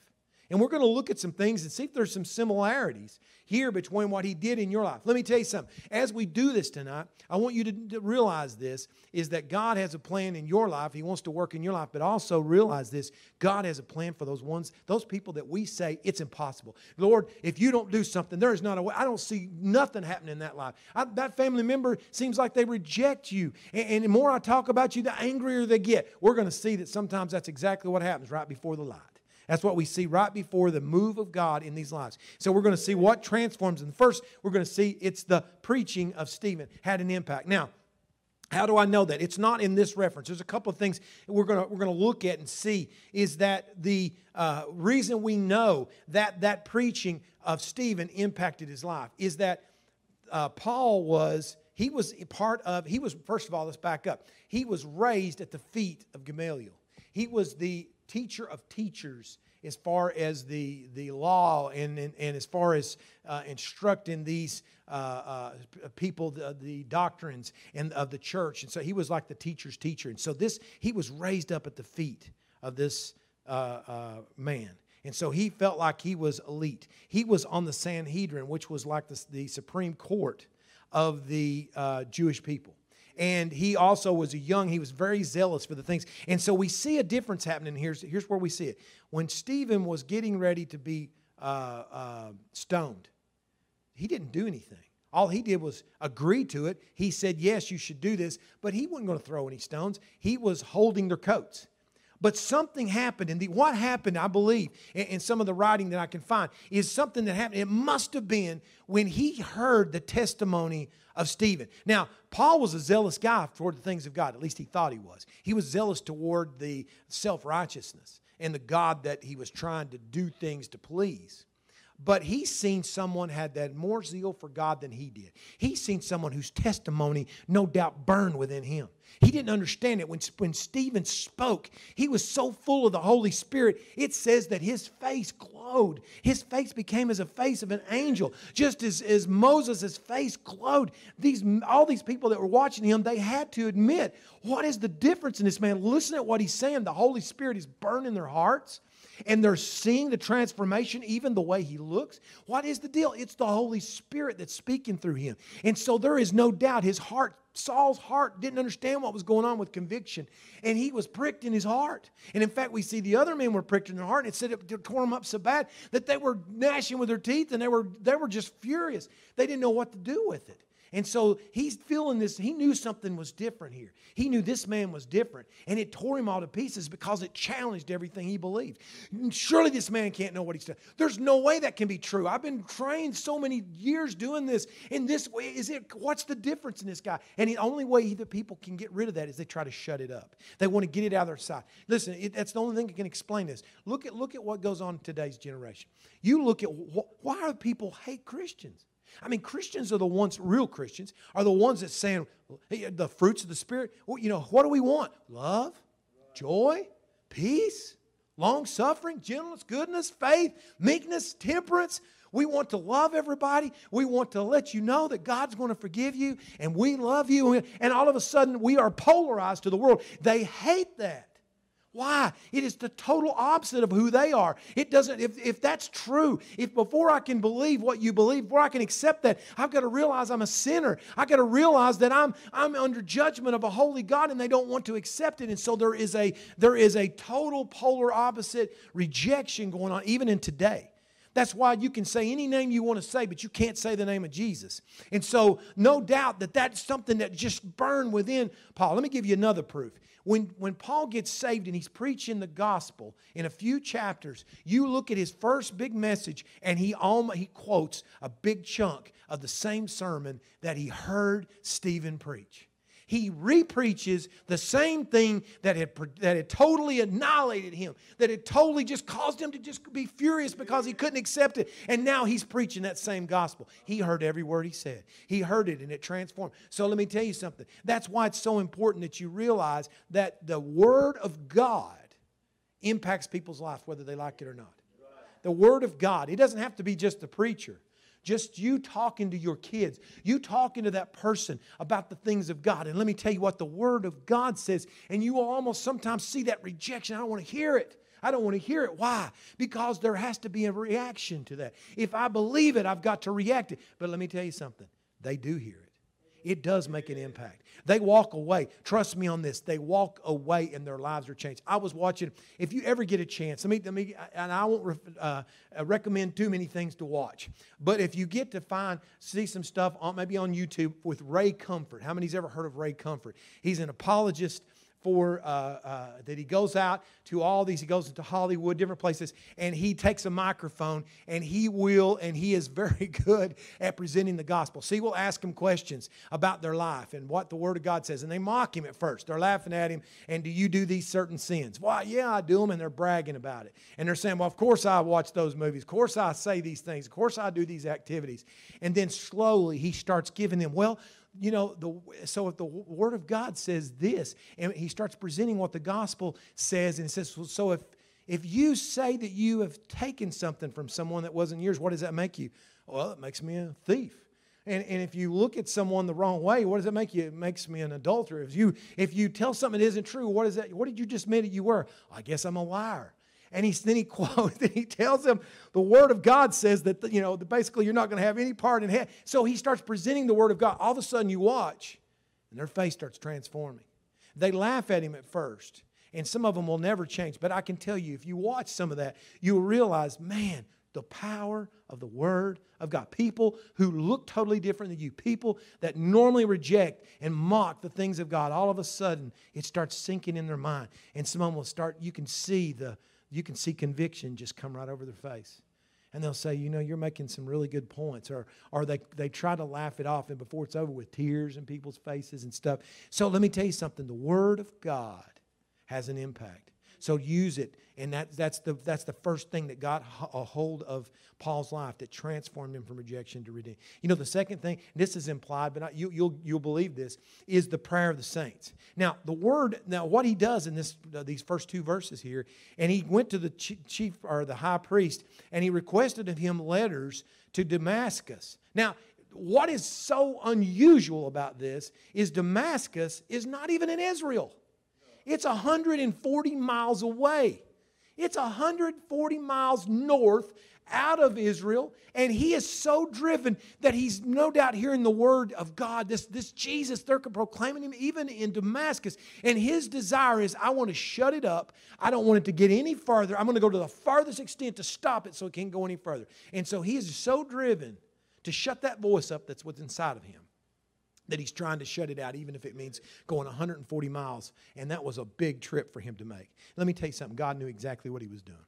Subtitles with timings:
[0.51, 3.71] And we're going to look at some things and see if there's some similarities here
[3.71, 5.01] between what he did in your life.
[5.05, 5.73] Let me tell you something.
[5.91, 9.95] As we do this tonight, I want you to, realize this is that God has
[9.95, 10.93] a plan in your life.
[10.93, 14.15] He wants to work in your life, but also realize this God has a plan
[14.15, 16.77] for those ones, those people that we say it's impossible.
[16.97, 18.95] Lord, if you don't do something, there is not a way.
[18.97, 20.75] I don't see nothing happening in that life.
[20.95, 23.53] I, that family member seems like they reject you.
[23.73, 26.13] And, and the more I talk about you, the angrier they get.
[26.21, 29.10] We're going to see that sometimes that's exactly what happens right before the light.
[29.51, 32.19] That's what we see right before the move of God in these lives.
[32.39, 33.83] So we're going to see what transforms.
[33.83, 37.49] And first, we're going to see it's the preaching of Stephen had an impact.
[37.49, 37.71] Now,
[38.53, 39.21] how do I know that?
[39.21, 40.29] It's not in this reference.
[40.29, 42.91] There's a couple of things we're going to, we're going to look at and see
[43.13, 49.11] is that the uh, reason we know that that preaching of Stephen impacted his life
[49.19, 49.65] is that
[50.31, 54.29] uh, Paul was, he was part of, he was, first of all, let's back up.
[54.47, 56.79] He was raised at the feet of Gamaliel.
[57.11, 62.37] He was the teacher of teachers as far as the, the law and, and, and
[62.37, 65.53] as far as uh, instructing these uh, uh,
[65.97, 68.63] people the, the, doctrines and of the church.
[68.63, 70.09] And so he was like the teacher's teacher.
[70.09, 72.31] And so this he was raised up at the feet
[72.63, 73.15] of this
[73.47, 74.71] uh, uh, man.
[75.05, 76.89] And so he felt like he was elite.
[77.09, 80.47] He was on the sanhedrin which was like the, the supreme court
[80.91, 82.75] of the uh, jewish people
[83.17, 86.07] and he also was young he was very zealous for the things.
[86.29, 87.77] And so we see a difference happening.
[87.77, 88.79] Here's, here's where we see it.
[89.11, 93.09] When stephen was getting ready to be uh, uh, stoned
[94.01, 94.79] he didn't do anything.
[95.13, 96.83] All he did was agree to it.
[96.95, 98.39] He said yes you should do this.
[98.63, 100.01] But he wasn't going to throw any stones.
[100.19, 101.67] He was holding their coats
[102.21, 105.91] but something happened, and the, what happened, I believe, in, in, some of the writing
[105.91, 107.61] that I can find, is something that happened.
[107.61, 111.69] It must have been when he heard the testimony of Stephen.
[111.87, 114.35] Now, Paul was a zealous guy toward the things of God.
[114.35, 115.27] At least he thought he was.
[115.43, 119.99] He was zealous toward the self righteousness and the God that he was trying to
[119.99, 121.47] do things to please.
[122.03, 125.33] But he's seen someone had that more zeal for God than he did.
[125.59, 128.89] He's seen someone whose testimony no doubt burned within him.
[129.21, 130.09] He didn't understand it.
[130.09, 134.63] When, when Stephen spoke, he was so full of the Holy Spirit, it says that
[134.63, 136.01] his face glowed.
[136.23, 138.33] His face became as a face of an angel.
[138.55, 143.19] Just as, as Moses' face glowed, these, all these people that were watching him, they
[143.19, 145.83] had to admit, what is the difference in this man?
[145.83, 146.85] Listen at what he's saying.
[146.85, 148.81] The Holy Spirit is burning their hearts
[149.27, 152.21] and they're seeing the transformation, even the way he looks.
[152.47, 153.13] What is the deal?
[153.17, 155.37] It's the Holy Spirit that's speaking through him.
[155.65, 159.45] And so there is no doubt his heart, Saul's heart, didn't understand what was going
[159.45, 160.27] on with conviction.
[160.63, 162.11] And he was pricked in his heart.
[162.35, 164.25] And in fact, we see the other men were pricked in their heart.
[164.25, 167.19] And it said it tore them up so bad that they were gnashing with their
[167.19, 169.09] teeth and they were, they were just furious.
[169.37, 170.63] They didn't know what to do with it.
[170.93, 172.37] And so he's feeling this.
[172.37, 173.93] He knew something was different here.
[174.17, 175.47] He knew this man was different.
[175.69, 178.81] And it tore him all to pieces because it challenged everything he believed.
[179.31, 180.77] Surely this man can't know what he's done.
[180.97, 182.27] There's no way that can be true.
[182.27, 184.67] I've been trained so many years doing this.
[184.91, 187.21] In this way, is it what's the difference in this guy?
[187.39, 189.71] And the only way that people can get rid of that is they try to
[189.71, 190.35] shut it up.
[190.59, 191.63] They want to get it out of their sight.
[191.87, 193.63] Listen, it, that's the only thing that can explain this.
[193.85, 195.89] Look at look at what goes on in today's generation.
[196.21, 198.87] You look at wh- why do people hate Christians?
[199.23, 202.27] I mean, Christians are the ones, real Christians, are the ones that saying
[202.69, 203.95] hey, the fruits of the Spirit.
[204.07, 205.13] Well, you know, what do we want?
[205.29, 205.81] Love,
[206.35, 206.89] joy,
[207.29, 207.97] peace,
[208.37, 212.01] long suffering, gentleness, goodness, faith, meekness, temperance.
[212.33, 213.73] We want to love everybody.
[213.91, 217.29] We want to let you know that God's going to forgive you and we love
[217.29, 217.63] you.
[217.81, 220.03] And all of a sudden, we are polarized to the world.
[220.21, 221.30] They hate that.
[221.93, 222.33] Why?
[222.53, 224.55] It is the total opposite of who they are.
[224.77, 228.61] It doesn't, if, if that's true, if before I can believe what you believe, before
[228.61, 230.99] I can accept that, I've got to realize I'm a sinner.
[231.17, 234.47] I've got to realize that I'm, I'm under judgment of a holy God and they
[234.47, 235.49] don't want to accept it.
[235.49, 240.29] And so there is a, there is a total polar opposite rejection going on, even
[240.29, 240.91] in today.
[241.35, 243.97] That's why you can say any name you want to say, but you can't say
[243.97, 244.81] the name of Jesus.
[245.11, 248.95] And so, no doubt that that's something that just burned within Paul.
[248.95, 249.93] Let me give you another proof.
[250.25, 254.87] When, when Paul gets saved and he's preaching the gospel in a few chapters, you
[254.87, 259.41] look at his first big message and he, almost, he quotes a big chunk of
[259.41, 262.70] the same sermon that he heard Stephen preach
[263.11, 265.91] he repreaches the same thing that had,
[266.21, 270.55] that had totally annihilated him, that had totally just caused him to just be furious
[270.55, 271.73] because he couldn't accept it.
[271.89, 273.69] And now he's preaching that same gospel.
[273.85, 276.53] He heard every word he said, he heard it and it transformed.
[276.69, 277.67] So let me tell you something.
[277.85, 281.97] That's why it's so important that you realize that the Word of God
[282.81, 284.73] impacts people's life, whether they like it or not.
[285.43, 287.81] The Word of God, it doesn't have to be just the preacher.
[288.23, 292.63] Just you talking to your kids, you talking to that person about the things of
[292.63, 292.87] God.
[292.87, 294.87] And let me tell you what the Word of God says.
[295.09, 297.17] And you will almost sometimes see that rejection.
[297.17, 297.97] I don't want to hear it.
[298.23, 298.99] I don't want to hear it.
[298.99, 299.31] Why?
[299.57, 301.75] Because there has to be a reaction to that.
[301.97, 303.81] If I believe it, I've got to react it.
[303.99, 304.87] But let me tell you something
[305.23, 305.90] they do hear it
[306.45, 307.63] it does make an impact.
[307.87, 308.69] They walk away.
[308.85, 309.61] Trust me on this.
[309.61, 311.63] They walk away and their lives are changed.
[311.67, 314.65] I was watching, if you ever get a chance, let me, let me and I
[314.65, 315.43] won't uh,
[315.83, 319.95] recommend too many things to watch, but if you get to find, see some stuff
[320.01, 322.03] on, maybe on YouTube with Ray Comfort.
[322.03, 323.37] How many's ever heard of Ray Comfort?
[323.63, 324.63] He's an apologist
[325.03, 329.01] for uh, uh, that he goes out to all these he goes into hollywood different
[329.01, 333.97] places and he takes a microphone and he will and he is very good at
[333.97, 334.83] presenting the gospel.
[334.83, 338.23] See we'll ask them questions about their life and what the word of god says
[338.23, 339.27] and they mock him at first.
[339.27, 341.81] They're laughing at him and do you do these certain sins?
[341.81, 343.75] Well yeah i do them and they're bragging about it.
[343.99, 345.83] And they're saying well of course i watch those movies.
[345.83, 347.07] Of course i say these things.
[347.07, 348.45] Of course i do these activities.
[348.83, 350.99] And then slowly he starts giving them well
[351.39, 355.59] you know, the, so if the Word of God says this, and he starts presenting
[355.59, 357.83] what the gospel says, and says, so if,
[358.27, 362.01] if you say that you have taken something from someone that wasn't yours, what does
[362.01, 362.51] that make you?
[362.87, 364.15] Well, it makes me a thief.
[364.67, 367.25] And, and if you look at someone the wrong way, what does it make you?
[367.25, 368.43] It makes me an adulterer.
[368.43, 370.73] If you, if you tell something that isn't true, what is that?
[370.73, 371.87] What did you just admit that you were?
[372.13, 373.15] I guess I'm a liar.
[373.53, 375.41] And he, then he quotes, then he tells them
[375.73, 378.55] the Word of God says that, you know, basically you're not going to have any
[378.55, 379.09] part in heaven.
[379.25, 380.77] So he starts presenting the Word of God.
[380.79, 381.99] All of a sudden you watch,
[382.51, 383.85] and their face starts transforming.
[384.37, 387.41] They laugh at him at first, and some of them will never change.
[387.41, 391.03] But I can tell you, if you watch some of that, you'll realize, man, the
[391.03, 393.11] power of the Word of God.
[393.11, 398.19] People who look totally different than you, people that normally reject and mock the things
[398.19, 400.89] of God, all of a sudden it starts sinking in their mind.
[401.15, 402.99] And some of them will start, you can see the,
[403.31, 405.63] you can see conviction just come right over their face.
[406.13, 408.31] And they'll say, you know, you're making some really good points.
[408.33, 411.57] Or, or they, they try to laugh it off, and before it's over with tears
[411.57, 412.81] in people's faces and stuff.
[413.11, 415.31] So let me tell you something the Word of God
[415.85, 416.70] has an impact.
[417.01, 417.75] So use it.
[417.97, 420.03] And that, that's, the, that's the first thing that got
[420.33, 423.77] a hold of Paul's life that transformed him from rejection to redeem.
[424.01, 427.69] You know, the second thing, this is implied, but you, you'll, you'll believe this, is
[427.69, 428.73] the prayer of the saints.
[428.97, 432.47] Now, the word, now what he does in this, uh, these first two verses here,
[432.79, 436.59] and he went to the chief or the high priest and he requested of him
[436.65, 438.57] letters to Damascus.
[438.75, 438.95] Now,
[439.33, 444.55] what is so unusual about this is Damascus is not even in Israel.
[445.31, 447.63] It's 140 miles away.
[448.17, 450.53] It's 140 miles north
[450.93, 455.53] out of Israel, and he is so driven that he's no doubt hearing the word
[455.53, 456.09] of God.
[456.09, 459.17] This, this Jesus, they're proclaiming him even in Damascus.
[459.45, 461.75] And his desire is, I want to shut it up.
[462.01, 463.39] I don't want it to get any further.
[463.39, 465.85] I'm going to go to the farthest extent to stop it so it can't go
[465.85, 466.27] any further.
[466.53, 467.97] And so he is so driven
[468.43, 470.41] to shut that voice up that's what's inside of him
[471.31, 474.53] that he's trying to shut it out, even if it means going 140 miles.
[474.77, 476.51] And that was a big trip for him to make.
[476.77, 478.59] Let me tell you something God knew exactly what he was doing.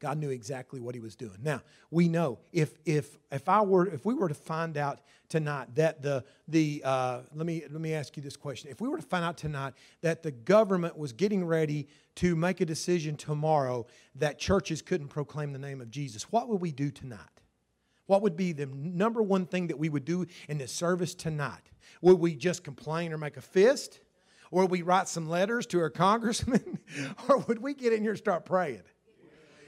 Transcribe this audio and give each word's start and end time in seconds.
God 0.00 0.16
knew 0.16 0.30
exactly 0.30 0.80
what 0.80 0.94
he 0.94 1.00
was 1.00 1.14
doing. 1.14 1.36
Now, 1.42 1.60
we 1.90 2.08
know 2.08 2.38
if 2.52 2.72
if 2.86 3.18
if 3.30 3.48
I 3.48 3.60
were 3.60 3.86
if 3.86 4.04
we 4.04 4.14
were 4.14 4.28
to 4.28 4.34
find 4.34 4.76
out 4.78 5.00
tonight 5.28 5.74
that 5.74 6.02
the 6.02 6.24
the 6.48 6.82
uh, 6.84 7.20
let 7.34 7.46
me 7.46 7.62
let 7.70 7.80
me 7.80 7.92
ask 7.92 8.16
you 8.16 8.22
this 8.22 8.36
question. 8.36 8.70
If 8.70 8.80
we 8.80 8.88
were 8.88 8.96
to 8.96 9.02
find 9.02 9.24
out 9.24 9.36
tonight 9.36 9.74
that 10.00 10.22
the 10.22 10.30
government 10.30 10.96
was 10.96 11.12
getting 11.12 11.44
ready 11.44 11.86
to 12.16 12.34
make 12.34 12.62
a 12.62 12.66
decision 12.66 13.16
tomorrow 13.16 13.86
that 14.16 14.38
churches 14.38 14.80
couldn't 14.80 15.08
proclaim 15.08 15.52
the 15.52 15.58
name 15.58 15.82
of 15.82 15.90
Jesus, 15.90 16.32
what 16.32 16.48
would 16.48 16.62
we 16.62 16.72
do 16.72 16.90
tonight? 16.90 17.39
What 18.10 18.22
would 18.22 18.36
be 18.36 18.50
the 18.50 18.66
number 18.66 19.22
one 19.22 19.46
thing 19.46 19.68
that 19.68 19.78
we 19.78 19.88
would 19.88 20.04
do 20.04 20.26
in 20.48 20.58
this 20.58 20.72
service 20.72 21.14
tonight? 21.14 21.70
Would 22.02 22.18
we 22.18 22.34
just 22.34 22.64
complain 22.64 23.12
or 23.12 23.18
make 23.18 23.36
a 23.36 23.40
fist? 23.40 24.00
Or 24.50 24.62
would 24.62 24.70
we 24.72 24.82
write 24.82 25.06
some 25.06 25.28
letters 25.28 25.64
to 25.66 25.80
our 25.80 25.90
congressman? 25.90 26.80
or 27.28 27.38
would 27.38 27.62
we 27.62 27.72
get 27.72 27.92
in 27.92 28.02
here 28.02 28.10
and 28.10 28.18
start 28.18 28.44
praying? 28.44 28.82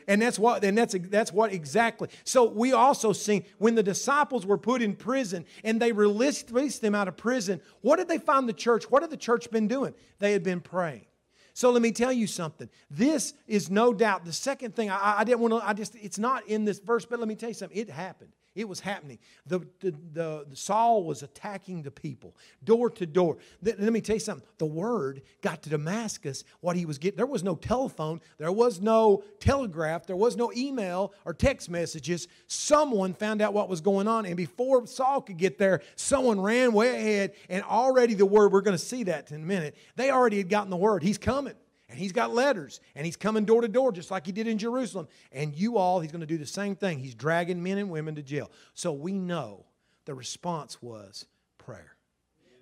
And 0.09 0.21
that's 0.21 0.41
what, 0.41 0.65
and 0.65 0.77
that's, 0.77 0.97
that's 1.09 1.33
what 1.33 1.53
exactly. 1.53 2.09
So 2.25 2.51
we 2.51 2.73
also 2.73 3.13
see 3.13 3.45
when 3.59 3.77
the 3.77 3.83
disciples 3.85 4.45
were 4.45 4.59
put 4.59 4.83
in 4.83 4.97
prison 4.97 5.45
and 5.63 5.81
they 5.81 5.93
released, 5.93 6.51
released 6.51 6.83
them 6.83 6.97
out 6.97 7.07
of 7.07 7.17
prison, 7.17 7.61
what 7.81 7.99
did 7.99 8.09
they 8.09 8.19
find 8.19 8.49
the 8.49 8.53
church? 8.53 8.91
What 8.91 9.03
had 9.03 9.13
the 9.13 9.17
church 9.17 9.53
been 9.53 9.69
doing? 9.69 9.95
They 10.19 10.33
had 10.33 10.43
been 10.43 10.61
praying. 10.61 11.07
So 11.55 11.71
let 11.71 11.83
me 11.83 11.93
tell 11.93 12.13
you 12.13 12.27
something. 12.27 12.69
This 12.91 13.35
is 13.47 13.71
no 13.71 13.93
doubt 13.93 14.25
the 14.25 14.33
second 14.33 14.75
thing. 14.75 14.91
I, 14.91 15.19
I 15.19 15.25
didn't 15.25 15.41
want 15.41 15.53
to, 15.55 15.69
I 15.69 15.73
just, 15.73 15.95
it's 15.97 16.19
not 16.19 16.47
in 16.47 16.65
this 16.65 16.79
verse, 16.79 17.05
but 17.05 17.19
let 17.19 17.29
me 17.29 17.35
tell 17.35 17.51
you 17.51 17.55
something. 17.55 17.77
It 17.77 17.91
happened. 17.91 18.33
It 18.55 18.69
was 18.69 18.81
happening. 18.81 19.19
The, 19.47 19.61
the, 19.81 19.95
the, 20.13 20.47
Saul 20.53 21.05
was 21.05 21.23
attacking 21.23 21.83
the 21.83 21.91
people 21.91 22.37
door 22.63 22.91
to 22.91 23.07
door. 23.07 23.39
let 23.63 23.81
me 23.81 24.03
tell 24.03 24.17
you 24.17 24.21
something. 24.21 24.47
The 24.59 24.67
word 24.67 25.23
got 25.41 25.63
to 25.63 25.71
Damascus. 25.71 26.45
What 26.61 26.77
he 26.77 26.85
was 26.85 26.99
getting, 26.99 27.17
there 27.17 27.27
was 27.27 27.43
no 27.43 27.55
telephone, 27.55 28.21
there 28.37 28.53
was 28.53 28.81
no 28.81 29.25
telegraph, 29.41 30.07
there 30.07 30.17
was 30.17 30.37
no 30.37 30.53
email 30.55 31.15
or 31.25 31.33
text 31.33 31.71
messages. 31.71 32.29
Someone 32.47 33.15
found 33.15 33.41
out 33.41 33.55
what 33.55 33.71
was 33.71 33.81
going 33.81 34.07
on, 34.07 34.27
and 34.27 34.37
before 34.37 34.87
Saul 34.87 35.23
could 35.23 35.39
get 35.39 35.57
there, 35.57 35.81
someone 35.97 36.39
ran 36.39 36.73
way 36.73 36.95
ahead, 36.95 37.33
and 37.49 37.65
already 37.65 38.13
the 38.13 38.27
word, 38.27 38.53
we're 38.53 38.61
going 38.61 38.77
to 38.77 38.85
see 38.85 39.05
that 39.05 39.31
in 39.31 39.43
a 39.43 39.47
minute, 39.47 39.77
they 39.97 40.11
already 40.11 40.37
had 40.37 40.51
gotten 40.51 40.69
the 40.69 40.77
word. 40.77 41.03
He's 41.03 41.19
coming. 41.19 41.55
And 41.93 42.01
he's 42.01 42.13
got 42.13 42.33
letters, 42.33 42.81
and 42.95 43.05
he's 43.05 43.19
coming 43.19 43.45
door 43.45 43.61
to 43.61 43.69
door 43.69 43.93
just 43.93 44.11
like 44.11 44.25
he 44.25 44.33
did 44.33 44.47
in 44.47 44.57
Jerusalem. 44.57 45.09
And 45.31 45.55
you 45.55 45.77
all, 45.77 46.01
he's 46.01 46.11
going 46.11 46.23
to 46.23 46.27
do 46.27 46.39
the 46.39 46.47
same 46.47 46.75
thing. 46.75 46.99
He's 46.99 47.15
dragging 47.15 47.63
men 47.63 47.77
and 47.77 47.91
women 47.91 48.15
to 48.15 48.23
jail. 48.23 48.51
So 48.73 48.95
we 48.95 49.13
know 49.13 49.67
the 50.07 50.15
response 50.15 50.81
was 50.81 51.27
prayer. 51.59 51.95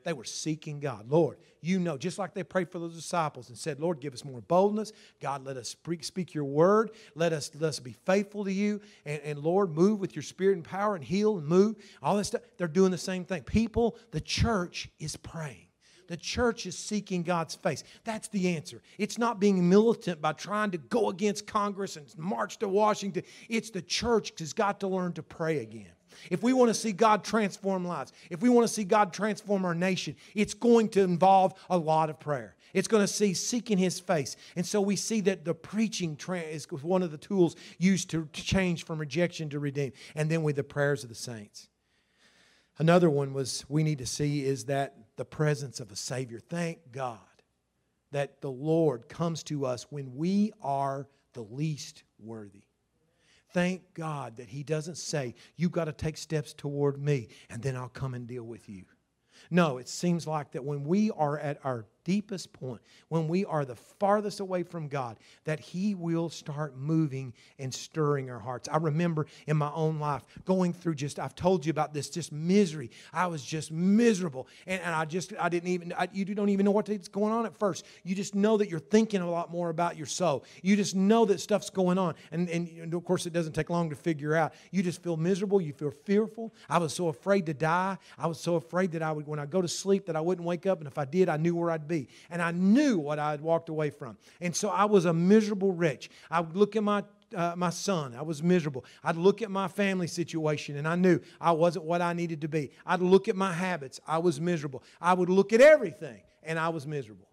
They 0.03 0.13
were 0.13 0.25
seeking 0.25 0.81
God. 0.81 1.09
Lord, 1.09 1.39
you 1.61 1.79
know, 1.79 1.97
just 1.97 2.19
like 2.19 2.35
they 2.35 2.43
prayed 2.43 2.73
for 2.73 2.81
the 2.81 2.89
disciples 2.89 3.51
and 3.51 3.57
said, 3.57 3.79
Lord, 3.79 4.01
give 4.01 4.15
us 4.15 4.25
more 4.25 4.41
boldness. 4.41 4.93
God, 5.21 5.47
let 5.47 5.57
us 5.57 5.69
speak, 5.69 6.03
speak 6.03 6.35
your 6.35 6.43
word. 6.43 6.91
Let 7.15 7.33
us, 7.33 7.53
let 7.55 7.69
us 7.69 7.79
be 7.79 7.93
faithful 7.93 8.45
to 8.47 8.53
you. 8.53 8.81
And, 9.05 9.23
and 9.23 9.39
Lord, 9.39 9.71
move 9.71 10.01
with 10.01 10.17
your 10.17 10.25
spirit 10.25 10.57
and 10.57 10.65
power 10.65 10.97
and 10.97 11.05
heal 11.05 11.39
and 11.39 11.47
move. 11.47 11.77
All 12.03 12.17
this 12.17 12.27
stuff. 12.27 12.43
They're 12.57 12.67
doing 12.67 12.91
the 12.91 12.99
same 12.99 13.25
thing. 13.25 13.45
People, 13.45 13.97
the 14.11 14.21
church 14.21 14.89
is 14.99 15.17
praying. 15.17 15.70
The 16.11 16.17
church 16.17 16.67
is 16.67 16.77
seeking 16.77 17.23
God's 17.23 17.55
face. 17.55 17.85
That's 18.03 18.27
the 18.27 18.57
answer. 18.57 18.83
It's 18.99 19.17
not 19.17 19.39
being 19.39 19.69
militant 19.69 20.21
by 20.21 20.33
trying 20.33 20.73
to 20.73 20.79
go 20.79 21.09
against 21.09 21.47
Congress 21.47 21.95
and 21.95 22.07
march 22.19 22.59
to 22.59 22.69
Washington. 22.69 23.23
It's 23.49 23.71
the 23.71 23.81
church 23.81 24.33
has 24.41 24.53
got 24.53 24.81
to 24.81 24.89
learn 24.89 25.13
to 25.13 25.23
pray 25.23 25.59
again. 25.59 25.93
If 26.29 26.43
we 26.43 26.53
want 26.53 26.69
to 26.69 26.75
see 26.75 26.91
God 26.91 27.23
transform 27.23 27.85
lives, 27.85 28.13
if 28.29 28.43
we 28.43 28.49
want 28.49 28.67
to 28.67 28.75
see 28.75 28.83
God 28.83 29.13
transform 29.13 29.65
our 29.65 29.73
nation, 29.73 30.17
it's 30.35 30.53
going 30.53 30.89
to 30.89 31.01
involve 31.03 31.55
a 31.71 31.79
lot 31.79 32.11
of 32.11 32.19
prayer. 32.19 32.57
It's 32.75 32.89
going 32.89 33.05
to 33.05 33.13
see 33.13 33.33
seeking 33.33 33.79
His 33.79 34.01
face. 34.01 34.35
And 34.57 34.67
so 34.67 34.81
we 34.81 34.97
see 34.97 35.21
that 35.21 35.45
the 35.45 35.55
preaching 35.55 36.19
is 36.29 36.67
one 36.83 37.05
of 37.05 37.13
the 37.13 37.19
tools 37.19 37.55
used 37.79 38.11
to 38.11 38.29
change 38.33 38.85
from 38.85 38.99
rejection 38.99 39.49
to 39.51 39.61
redeem. 39.61 39.93
And 40.17 40.29
then 40.29 40.43
with 40.43 40.57
the 40.57 40.65
prayers 40.65 41.05
of 41.05 41.09
the 41.09 41.15
saints. 41.15 41.69
Another 42.79 43.11
one 43.11 43.33
was 43.33 43.65
we 43.69 43.85
need 43.85 43.99
to 43.99 44.07
see 44.07 44.45
is 44.45 44.65
that 44.65 44.97
the 45.21 45.25
presence 45.27 45.81
of 45.81 45.93
a 45.93 45.97
Savior. 45.97 46.41
Thank 46.41 46.93
God 46.93 47.19
that 48.11 48.41
the 48.41 48.51
Lord 48.51 49.07
comes 49.07 49.43
to 49.43 49.67
us 49.67 49.87
when 49.91 50.17
we 50.17 50.51
are 50.63 51.09
the 51.35 51.43
least 51.43 52.05
worthy. 52.19 52.63
Thank 53.53 53.83
God 53.93 54.39
that 54.39 54.49
He 54.49 54.63
doesn't 54.63 54.97
say, 54.97 55.35
You've 55.57 55.73
got 55.73 55.85
to 55.85 55.93
take 55.93 56.17
steps 56.17 56.55
toward 56.55 56.97
me 56.97 57.29
and 57.51 57.63
then 57.63 57.77
I'll 57.77 57.91
come 57.91 58.15
and 58.15 58.27
deal 58.27 58.45
with 58.45 58.67
you. 58.71 58.85
No, 59.51 59.77
it 59.77 59.91
seems 59.91 60.27
like 60.27 60.53
that 60.53 60.65
when 60.65 60.85
we 60.85 61.11
are 61.11 61.39
at 61.39 61.59
our 61.65 61.85
deepest 62.11 62.53
point, 62.53 62.81
when 63.09 63.29
we 63.29 63.45
are 63.45 63.65
the 63.65 63.77
farthest 63.77 64.41
away 64.41 64.65
from 64.65 64.89
God, 64.89 65.17
that 65.45 65.61
He 65.61 65.95
will 65.95 66.29
start 66.29 66.77
moving 66.77 67.33
and 67.61 67.73
stirring 67.73 68.29
our 68.31 68.41
hearts. 68.41 68.69
I 68.69 68.79
remember 68.79 69.27
in 69.47 69.57
my 69.57 69.71
own 69.73 70.01
life 70.01 70.25
going 70.45 70.73
through 70.73 70.97
just, 70.97 71.21
I've 71.21 71.37
told 71.37 71.65
you 71.65 71.71
about 71.71 71.95
this, 71.95 72.11
just 72.11 72.33
misery. 72.33 72.91
I 73.13 73.29
was 73.29 73.45
just 73.45 73.71
miserable. 73.71 74.49
And, 74.67 74.83
and 74.83 74.93
I 74.93 75.05
just, 75.05 75.33
I 75.39 75.49
didn't 75.49 75.69
even, 75.69 75.93
I, 75.97 76.09
you 76.13 76.25
don't 76.25 76.49
even 76.49 76.65
know 76.65 76.73
what's 76.73 77.07
going 77.09 77.33
on 77.33 77.47
at 77.47 77.57
first. 77.57 77.87
You 78.03 78.17
just 78.17 78.35
know 78.35 78.57
that 78.57 78.69
you're 78.69 78.81
thinking 78.81 79.21
a 79.21 79.31
lot 79.31 79.53
more 79.53 79.71
about 79.71 79.97
your 79.97 80.07
soul. 80.07 80.45
You 80.63 80.75
just 80.75 80.97
know 80.97 81.25
that 81.27 81.39
stuff's 81.39 81.71
going 81.71 81.97
on. 81.97 82.17
And, 82.33 82.51
and, 82.51 82.69
and 82.71 82.93
of 82.93 83.05
course, 83.05 83.25
it 83.27 83.33
doesn't 83.33 83.53
take 83.53 83.71
long 83.71 83.89
to 83.91 83.97
figure 83.97 84.35
out. 84.35 84.53
You 84.73 84.83
just 84.83 85.01
feel 85.01 85.17
miserable. 85.17 85.61
You 85.61 85.73
feel 85.73 85.93
fearful. 86.05 86.53
I 86.69 86.79
was 86.79 86.93
so 86.93 87.07
afraid 87.07 87.47
to 87.47 87.55
die. 87.55 87.99
I 88.19 88.27
was 88.27 88.41
so 88.41 88.57
afraid 88.57 88.91
that 88.93 89.03
I 89.03 89.13
would, 89.13 89.29
when 89.29 89.39
I 89.39 89.47
go 89.47 89.63
to 89.63 89.69
sleep, 89.69 90.07
that 90.07 90.17
I 90.17 90.21
wouldn't 90.21 90.45
wake 90.45 90.67
up. 90.67 90.79
And 90.79 90.89
if 90.89 90.99
I 90.99 91.05
did, 91.05 91.29
I 91.29 91.37
knew 91.37 91.55
where 91.55 91.71
I'd 91.71 91.87
be. 91.87 92.00
And 92.31 92.41
I 92.41 92.51
knew 92.51 92.99
what 92.99 93.19
I 93.19 93.31
had 93.31 93.41
walked 93.41 93.69
away 93.69 93.91
from. 93.91 94.17
And 94.41 94.55
so 94.55 94.69
I 94.69 94.85
was 94.85 95.05
a 95.05 95.13
miserable 95.13 95.73
wretch. 95.73 96.11
I 96.31 96.41
would 96.41 96.57
look 96.57 96.77
at 96.77 96.83
my 96.83 97.05
uh, 97.35 97.55
my 97.57 97.71
son. 97.71 98.15
I 98.17 98.23
was 98.23 98.43
miserable. 98.43 98.85
I'd 99.05 99.17
look 99.17 99.41
at 99.41 99.51
my 99.53 99.69
family 99.69 100.09
situation 100.09 100.77
and 100.77 100.89
I 100.89 100.97
knew 100.97 101.21
I 101.41 101.53
wasn't 101.53 101.85
what 101.85 102.03
I 102.03 102.13
needed 102.13 102.41
to 102.41 102.49
be. 102.49 102.73
I'd 102.85 103.01
look 103.01 103.29
at 103.29 103.37
my 103.37 103.53
habits. 103.53 104.01
I 104.07 104.19
was 104.19 104.41
miserable. 104.41 104.83
I 105.01 105.15
would 105.15 105.29
look 105.29 105.53
at 105.53 105.61
everything 105.61 106.21
and 106.43 106.59
I 106.59 106.71
was 106.71 106.89
miserable. 106.89 107.29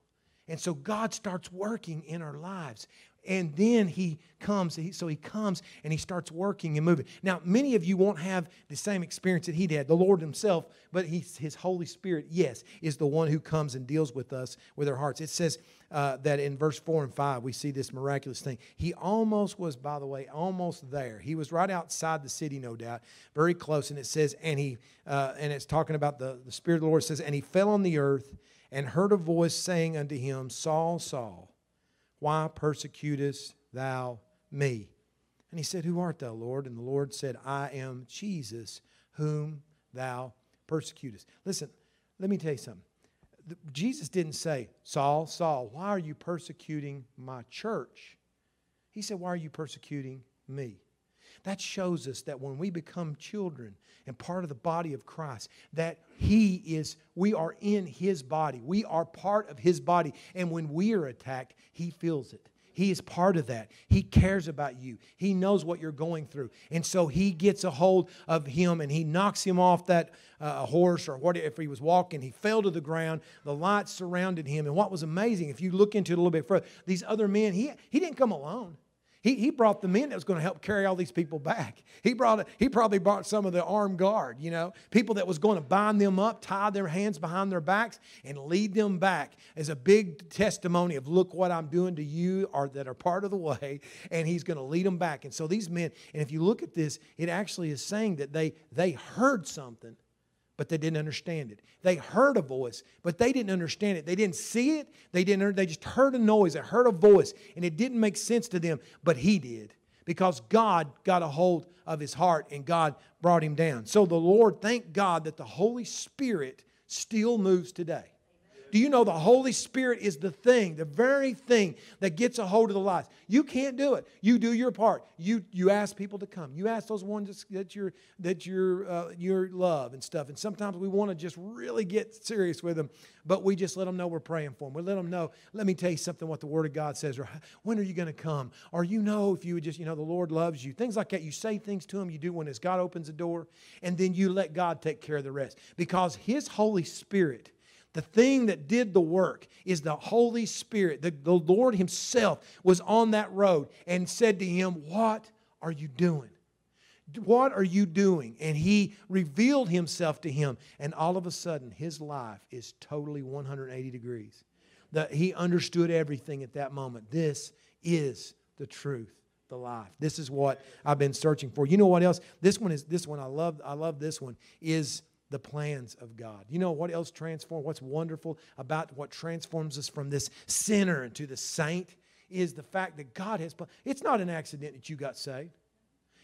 And 0.48 0.60
so 0.60 0.74
God 0.74 1.14
starts 1.14 1.52
working 1.52 2.04
in 2.04 2.22
our 2.22 2.38
lives 2.38 2.88
and 3.28 3.56
then 3.56 3.88
he 3.88 4.20
comes 4.40 4.80
so 4.96 5.08
he 5.08 5.16
comes 5.16 5.64
and 5.84 5.92
he 5.92 5.98
starts 5.98 6.32
working 6.32 6.78
and 6.78 6.86
moving. 6.86 7.06
Now 7.24 7.42
many 7.44 7.76
of 7.76 7.84
you 7.84 7.98
won't 7.98 8.20
have 8.20 8.50
the 8.70 8.76
same 8.76 9.04
experience 9.04 9.48
that 9.48 9.56
he 9.56 9.68
did 9.68 9.88
the 9.88 9.96
lord 9.96 10.22
himself 10.22 10.66
but 10.92 11.06
his 11.06 11.56
holy 11.56 11.86
spirit 11.86 12.28
yes 12.30 12.64
is 12.82 12.98
the 12.98 13.08
one 13.08 13.28
who 13.28 13.40
comes 13.40 13.76
and 13.76 13.88
deals 13.88 14.14
with 14.14 14.34
us 14.34 14.58
with 14.76 14.88
our 14.88 14.96
hearts. 14.96 15.22
It 15.22 15.30
says 15.30 15.58
uh, 15.92 16.18
that 16.18 16.40
in 16.40 16.58
verse 16.58 16.80
4 16.80 17.06
and 17.06 17.14
5 17.14 17.44
we 17.44 17.52
see 17.52 17.72
this 17.72 17.92
miraculous 17.92 18.42
thing. 18.42 18.58
He 18.76 18.94
almost 18.94 19.60
was 19.60 19.76
by 19.76 20.00
the 20.00 20.06
way 20.06 20.28
almost 20.28 20.90
there. 20.92 21.20
He 21.20 21.36
was 21.36 21.52
right 21.52 21.70
outside 21.70 22.24
the 22.24 22.30
city 22.30 22.60
no 22.60 22.76
doubt 22.76 23.02
very 23.34 23.54
close. 23.54 23.90
And 23.90 24.00
it 24.00 24.06
says 24.06 24.36
and 24.42 24.60
he 24.60 24.78
uh, 25.06 25.34
and 25.40 25.52
it's 25.52 25.66
talking 25.66 25.96
about 25.96 26.20
the, 26.20 26.40
the 26.46 26.52
spirit 26.52 26.78
of 26.78 26.82
the 26.82 26.88
lord 26.88 27.04
says 27.04 27.20
and 27.20 27.34
he 27.34 27.42
fell 27.42 27.70
on 27.70 27.84
the 27.84 27.98
earth 27.98 28.38
and 28.72 28.88
heard 28.88 29.12
a 29.12 29.18
voice 29.18 29.56
saying 29.56 29.98
unto 29.98 30.18
him 30.18 30.50
saul 30.50 31.00
saul 31.00 31.52
why 32.20 32.50
persecutest 32.54 33.56
thou 33.74 34.20
me? 34.52 34.90
And 35.52 35.60
he 35.60 35.64
said, 35.64 35.86
Who 35.86 36.00
art 36.00 36.20
thou, 36.20 36.34
Lord? 36.34 36.68
And 36.68 36.78
the 36.78 36.82
Lord 36.82 37.14
said, 37.14 37.38
I 37.46 37.70
am 37.70 38.06
Jesus, 38.08 38.82
whom 39.12 39.62
thou 39.94 40.34
persecutest. 40.68 41.28
Listen, 41.46 41.70
let 42.20 42.30
me 42.30 42.38
tell 42.38 42.52
you 42.52 42.58
something. 42.58 42.84
Jesus 43.72 44.10
didn't 44.10 44.34
say, 44.34 44.70
Saul, 44.84 45.26
Saul, 45.26 45.70
why 45.72 45.88
are 45.88 46.00
you 46.00 46.14
persecuting 46.14 47.06
my 47.18 47.44
church? 47.50 48.18
He 48.92 49.02
said, 49.02 49.20
Why 49.20 49.30
are 49.30 49.38
you 49.38 49.50
persecuting 49.50 50.24
me? 50.48 50.82
That 51.48 51.62
shows 51.62 52.10
us 52.10 52.24
that 52.24 52.42
when 52.42 52.58
we 52.58 52.70
become 52.70 53.16
children 53.16 53.74
and 54.06 54.18
part 54.18 54.44
of 54.44 54.50
the 54.50 54.56
body 54.56 54.92
of 54.92 55.06
Christ, 55.06 55.48
that 55.72 56.00
He 56.18 56.56
is, 56.56 56.98
we 57.16 57.34
are 57.34 57.56
in 57.62 57.86
His 57.86 58.22
body. 58.22 58.60
We 58.62 58.84
are 58.84 59.06
part 59.06 59.50
of 59.50 59.58
His 59.58 59.80
body. 59.80 60.14
And 60.36 60.52
when 60.52 60.68
we 60.74 60.94
are 60.94 61.06
attacked, 61.06 61.54
He 61.72 61.90
feels 61.90 62.34
it. 62.34 62.50
He 62.74 62.92
is 62.92 63.00
part 63.00 63.38
of 63.38 63.48
that. 63.48 63.72
He 63.88 64.04
cares 64.04 64.50
about 64.50 64.78
you. 64.82 64.98
He 65.16 65.34
knows 65.34 65.64
what 65.64 65.80
you're 65.80 65.94
going 65.94 66.28
through. 66.28 66.52
And 66.70 66.86
so 66.86 67.08
he 67.08 67.32
gets 67.32 67.64
a 67.64 67.72
hold 67.72 68.10
of 68.28 68.46
him 68.46 68.82
and 68.82 68.92
he 68.92 69.06
knocks 69.06 69.42
him 69.42 69.58
off 69.58 69.88
that 69.88 70.12
uh, 70.42 70.66
horse 70.66 71.08
or 71.08 71.18
what 71.18 71.38
if 71.38 71.56
he 71.56 71.68
was 71.68 71.82
walking. 71.82 72.22
He 72.22 72.32
fell 72.32 72.62
to 72.62 72.70
the 72.70 72.82
ground. 72.82 73.22
The 73.46 73.56
light 73.56 73.88
surrounded 73.88 74.48
him. 74.48 74.68
And 74.68 74.76
what 74.76 74.92
was 74.92 75.02
amazing, 75.02 75.48
if 75.48 75.62
you 75.62 75.72
look 75.72 75.96
into 75.96 76.12
it 76.12 76.16
a 76.16 76.22
little 76.22 76.30
bit 76.30 76.46
further, 76.46 76.68
these 76.86 77.04
other 77.08 77.30
men, 77.30 77.54
he, 77.54 77.72
he 77.90 78.00
didn't 78.02 78.18
come 78.18 78.32
alone. 78.32 78.76
He, 79.28 79.36
he 79.36 79.50
brought 79.50 79.82
the 79.82 79.90
men 79.90 80.08
that 80.08 80.16
was 80.16 80.24
going 80.24 80.38
to 80.38 80.42
help 80.42 80.62
carry 80.62 80.86
all 80.86 80.96
these 80.96 81.12
people 81.12 81.38
back. 81.38 81.84
He 82.02 82.14
brought 82.14 82.48
he 82.58 82.70
probably 82.70 82.98
brought 82.98 83.28
some 83.28 83.46
of 83.46 83.52
the 83.52 83.62
armed 83.62 84.00
guard, 84.00 84.38
you 84.40 84.52
know, 84.52 84.72
people 84.90 85.16
that 85.16 85.28
was 85.28 85.38
going 85.38 85.58
to 85.58 85.62
bind 85.62 86.00
them 86.00 86.18
up, 86.18 86.42
tie 86.42 86.70
their 86.70 86.88
hands 86.88 87.20
behind 87.20 87.52
their 87.52 87.60
backs, 87.60 88.00
and 88.24 88.38
lead 88.38 88.74
them 88.74 89.00
back 89.00 89.34
as 89.58 89.68
a 89.68 89.76
big 89.76 90.30
testimony 90.30 90.96
of 90.96 91.10
look 91.10 91.34
what 91.34 91.52
I'm 91.52 91.68
doing 91.68 91.98
to 91.98 92.04
you 92.04 92.50
or 92.54 92.70
that 92.70 92.88
are 92.88 92.94
part 92.94 93.26
of 93.26 93.32
the 93.32 93.36
way, 93.36 93.82
and 94.12 94.26
he's 94.26 94.46
going 94.46 94.56
to 94.56 94.64
lead 94.64 94.86
them 94.86 94.98
back. 94.98 95.26
And 95.26 95.34
so 95.34 95.46
these 95.46 95.70
men, 95.70 95.92
and 96.14 96.22
if 96.22 96.32
you 96.32 96.42
look 96.42 96.64
at 96.64 96.74
this, 96.74 96.98
it 97.18 97.28
actually 97.28 97.72
is 97.72 97.84
saying 97.84 98.16
that 98.18 98.32
they 98.32 98.54
they 98.72 98.92
heard 98.92 99.46
something 99.46 99.98
but 100.58 100.70
they 100.70 100.78
didn't 100.78 100.98
understand 100.98 101.52
it. 101.52 101.62
They 101.84 101.96
heard 101.96 102.36
a 102.36 102.42
voice, 102.42 102.84
but 103.04 103.18
they 103.18 103.32
didn't 103.32 103.52
understand 103.52 103.98
it. 103.98 104.06
They 104.06 104.16
didn't 104.16 104.36
see 104.36 104.80
it. 104.80 104.94
They 105.12 105.24
didn't. 105.24 105.56
They 105.56 105.68
just 105.68 105.84
heard 105.84 106.16
a 106.16 106.20
noise. 106.20 106.54
They 106.54 106.60
heard 106.60 106.88
a 106.88 106.92
voice, 106.92 107.34
and 107.56 107.64
it 107.64 107.78
didn't 107.78 108.00
make 108.00 108.18
sense 108.18 108.48
to 108.50 108.60
them. 108.60 108.80
But 109.04 109.18
he 109.18 109.40
did, 109.40 109.74
because 110.04 110.42
God 110.50 110.92
got 111.04 111.22
a 111.22 111.28
hold 111.28 111.68
of 111.86 112.00
his 112.00 112.14
heart, 112.14 112.48
and 112.52 112.66
God 112.66 112.96
brought 113.22 113.44
him 113.44 113.56
down. 113.56 113.86
So 113.86 114.06
the 114.06 114.16
Lord, 114.16 114.62
thank 114.62 114.92
God 114.92 115.24
that 115.24 115.38
the 115.38 115.46
Holy 115.46 115.86
Spirit 115.86 116.64
still 116.88 117.38
moves 117.38 117.72
today. 117.72 118.06
Do 118.72 118.80
you 118.80 118.90
know 118.90 119.04
the 119.04 119.12
Holy 119.12 119.52
Spirit 119.52 120.00
is 120.00 120.18
the 120.18 120.32
thing, 120.32 120.76
the 120.76 120.86
very 120.86 121.34
thing 121.34 121.76
that 122.00 122.16
gets 122.16 122.40
a 122.40 122.46
hold 122.46 122.70
of 122.70 122.74
the 122.74 122.80
lives? 122.80 123.08
You 123.28 123.44
can't 123.44 123.78
do 123.78 123.96
it. 123.96 124.08
You 124.22 124.38
do 124.40 124.54
your 124.54 124.72
part. 124.72 125.06
You 125.18 125.44
you 125.52 125.70
ask 125.70 125.96
people 125.96 126.20
to 126.20 126.28
come. 126.28 126.52
You 126.54 126.68
ask 126.68 126.88
those 126.88 127.04
ones 127.04 127.46
that 127.52 127.76
you're 127.76 127.94
that 128.20 128.46
you're 128.46 128.90
uh, 128.90 129.10
your 129.18 129.50
love 129.50 129.94
and 129.94 130.04
stuff. 130.04 130.30
And 130.30 130.38
sometimes 130.38 130.78
we 130.78 130.88
want 130.88 131.10
to 131.10 131.16
just 131.16 131.36
really 131.38 131.86
get 131.86 132.16
serious 132.26 132.64
with 132.64 132.78
them, 132.78 132.90
but 133.26 133.44
we 133.44 133.56
just 133.56 133.78
let 133.78 133.86
them 133.86 133.98
know 133.98 134.08
we're 134.08 134.20
praying 134.20 134.56
for 134.58 134.70
them. 134.70 134.74
We 134.74 134.82
let 134.82 134.96
them 134.96 135.10
know. 135.10 135.32
Let 135.54 135.66
me 135.66 135.74
tell 135.74 135.92
you 135.92 135.98
something. 135.98 136.28
What 136.28 136.40
the 136.40 136.48
Word 136.48 136.66
of 136.66 136.74
God 136.74 136.98
says, 136.98 137.20
or 137.20 137.30
when 137.64 137.80
are 137.80 137.84
you 137.84 137.94
going 137.94 138.08
to 138.08 138.14
come? 138.14 138.52
Or 138.72 138.84
you 138.84 139.02
know 139.02 139.34
if 139.34 139.46
you 139.46 139.56
would 139.56 139.64
just 139.64 139.80
you 139.80 139.86
know 139.86 139.96
the 139.96 140.02
Lord 140.02 140.32
loves 140.32 140.64
you. 140.64 140.74
Things 140.74 140.96
like 140.96 141.10
that. 141.10 141.22
You 141.22 141.32
say 141.32 141.58
things 141.58 141.86
to 141.88 142.00
Him. 142.00 142.10
You 142.10 142.18
do 142.18 142.34
when 142.34 142.48
as 142.48 142.60
God 142.60 142.80
opens 142.80 143.08
the 143.08 143.14
door, 143.14 143.48
and 143.82 143.98
then 143.98 144.14
you 144.14 144.32
let 144.32 144.54
God 144.54 144.82
take 144.82 145.02
care 145.02 145.18
of 145.18 145.24
the 145.24 145.32
rest 145.32 145.58
because 145.76 146.16
His 146.16 146.48
Holy 146.48 146.84
Spirit 146.84 147.52
the 147.94 148.02
thing 148.02 148.48
that 148.48 148.68
did 148.68 148.94
the 148.94 149.02
work 149.02 149.48
is 149.66 149.82
the 149.82 149.96
Holy 149.96 150.46
Spirit. 150.46 151.02
The, 151.02 151.12
the 151.12 151.34
Lord 151.34 151.76
Himself 151.76 152.40
was 152.64 152.80
on 152.82 153.12
that 153.12 153.32
road 153.32 153.70
and 153.88 154.08
said 154.08 154.40
to 154.40 154.46
him, 154.46 154.74
What 154.88 155.30
are 155.62 155.72
you 155.72 155.88
doing? 155.88 156.30
What 157.24 157.54
are 157.54 157.64
you 157.64 157.86
doing? 157.86 158.36
And 158.40 158.58
he 158.58 158.94
revealed 159.08 159.70
himself 159.70 160.20
to 160.22 160.32
him. 160.32 160.58
And 160.78 160.94
all 160.94 161.16
of 161.16 161.26
a 161.26 161.32
sudden, 161.32 161.72
his 161.72 162.02
life 162.02 162.42
is 162.52 162.74
totally 162.82 163.24
180 163.24 163.90
degrees. 163.92 164.44
That 164.92 165.14
he 165.14 165.34
understood 165.34 165.90
everything 165.90 166.44
at 166.44 166.54
that 166.54 166.74
moment. 166.74 167.10
This 167.10 167.54
is 167.82 168.34
the 168.58 168.68
truth, 168.68 169.14
the 169.48 169.56
life. 169.56 169.92
This 170.00 170.20
is 170.20 170.30
what 170.30 170.62
I've 170.86 171.00
been 171.00 171.14
searching 171.14 171.50
for. 171.50 171.66
You 171.66 171.78
know 171.78 171.88
what 171.88 172.04
else? 172.04 172.20
This 172.42 172.60
one 172.60 172.72
is 172.72 172.84
this 172.84 173.08
one. 173.08 173.20
I 173.20 173.26
love. 173.26 173.62
I 173.64 173.74
love 173.74 174.00
this 174.00 174.22
one. 174.22 174.36
Is 174.62 175.02
the 175.30 175.40
plans 175.40 175.96
of 176.02 176.16
God. 176.16 176.46
You 176.50 176.60
know 176.60 176.72
what 176.72 176.92
else 176.92 177.12
transforms? 177.12 177.66
What's 177.66 177.82
wonderful 177.82 178.38
about 178.58 178.96
what 178.96 179.12
transforms 179.12 179.78
us 179.78 179.90
from 179.90 180.10
this 180.10 180.30
sinner 180.46 181.04
into 181.04 181.26
the 181.26 181.38
saint 181.38 181.96
is 182.30 182.54
the 182.54 182.64
fact 182.64 182.98
that 182.98 183.14
God 183.14 183.40
has. 183.40 183.56
It's 183.86 184.04
not 184.04 184.22
an 184.22 184.30
accident 184.30 184.74
that 184.74 184.90
you 184.90 184.96
got 184.96 185.18
saved. 185.18 185.52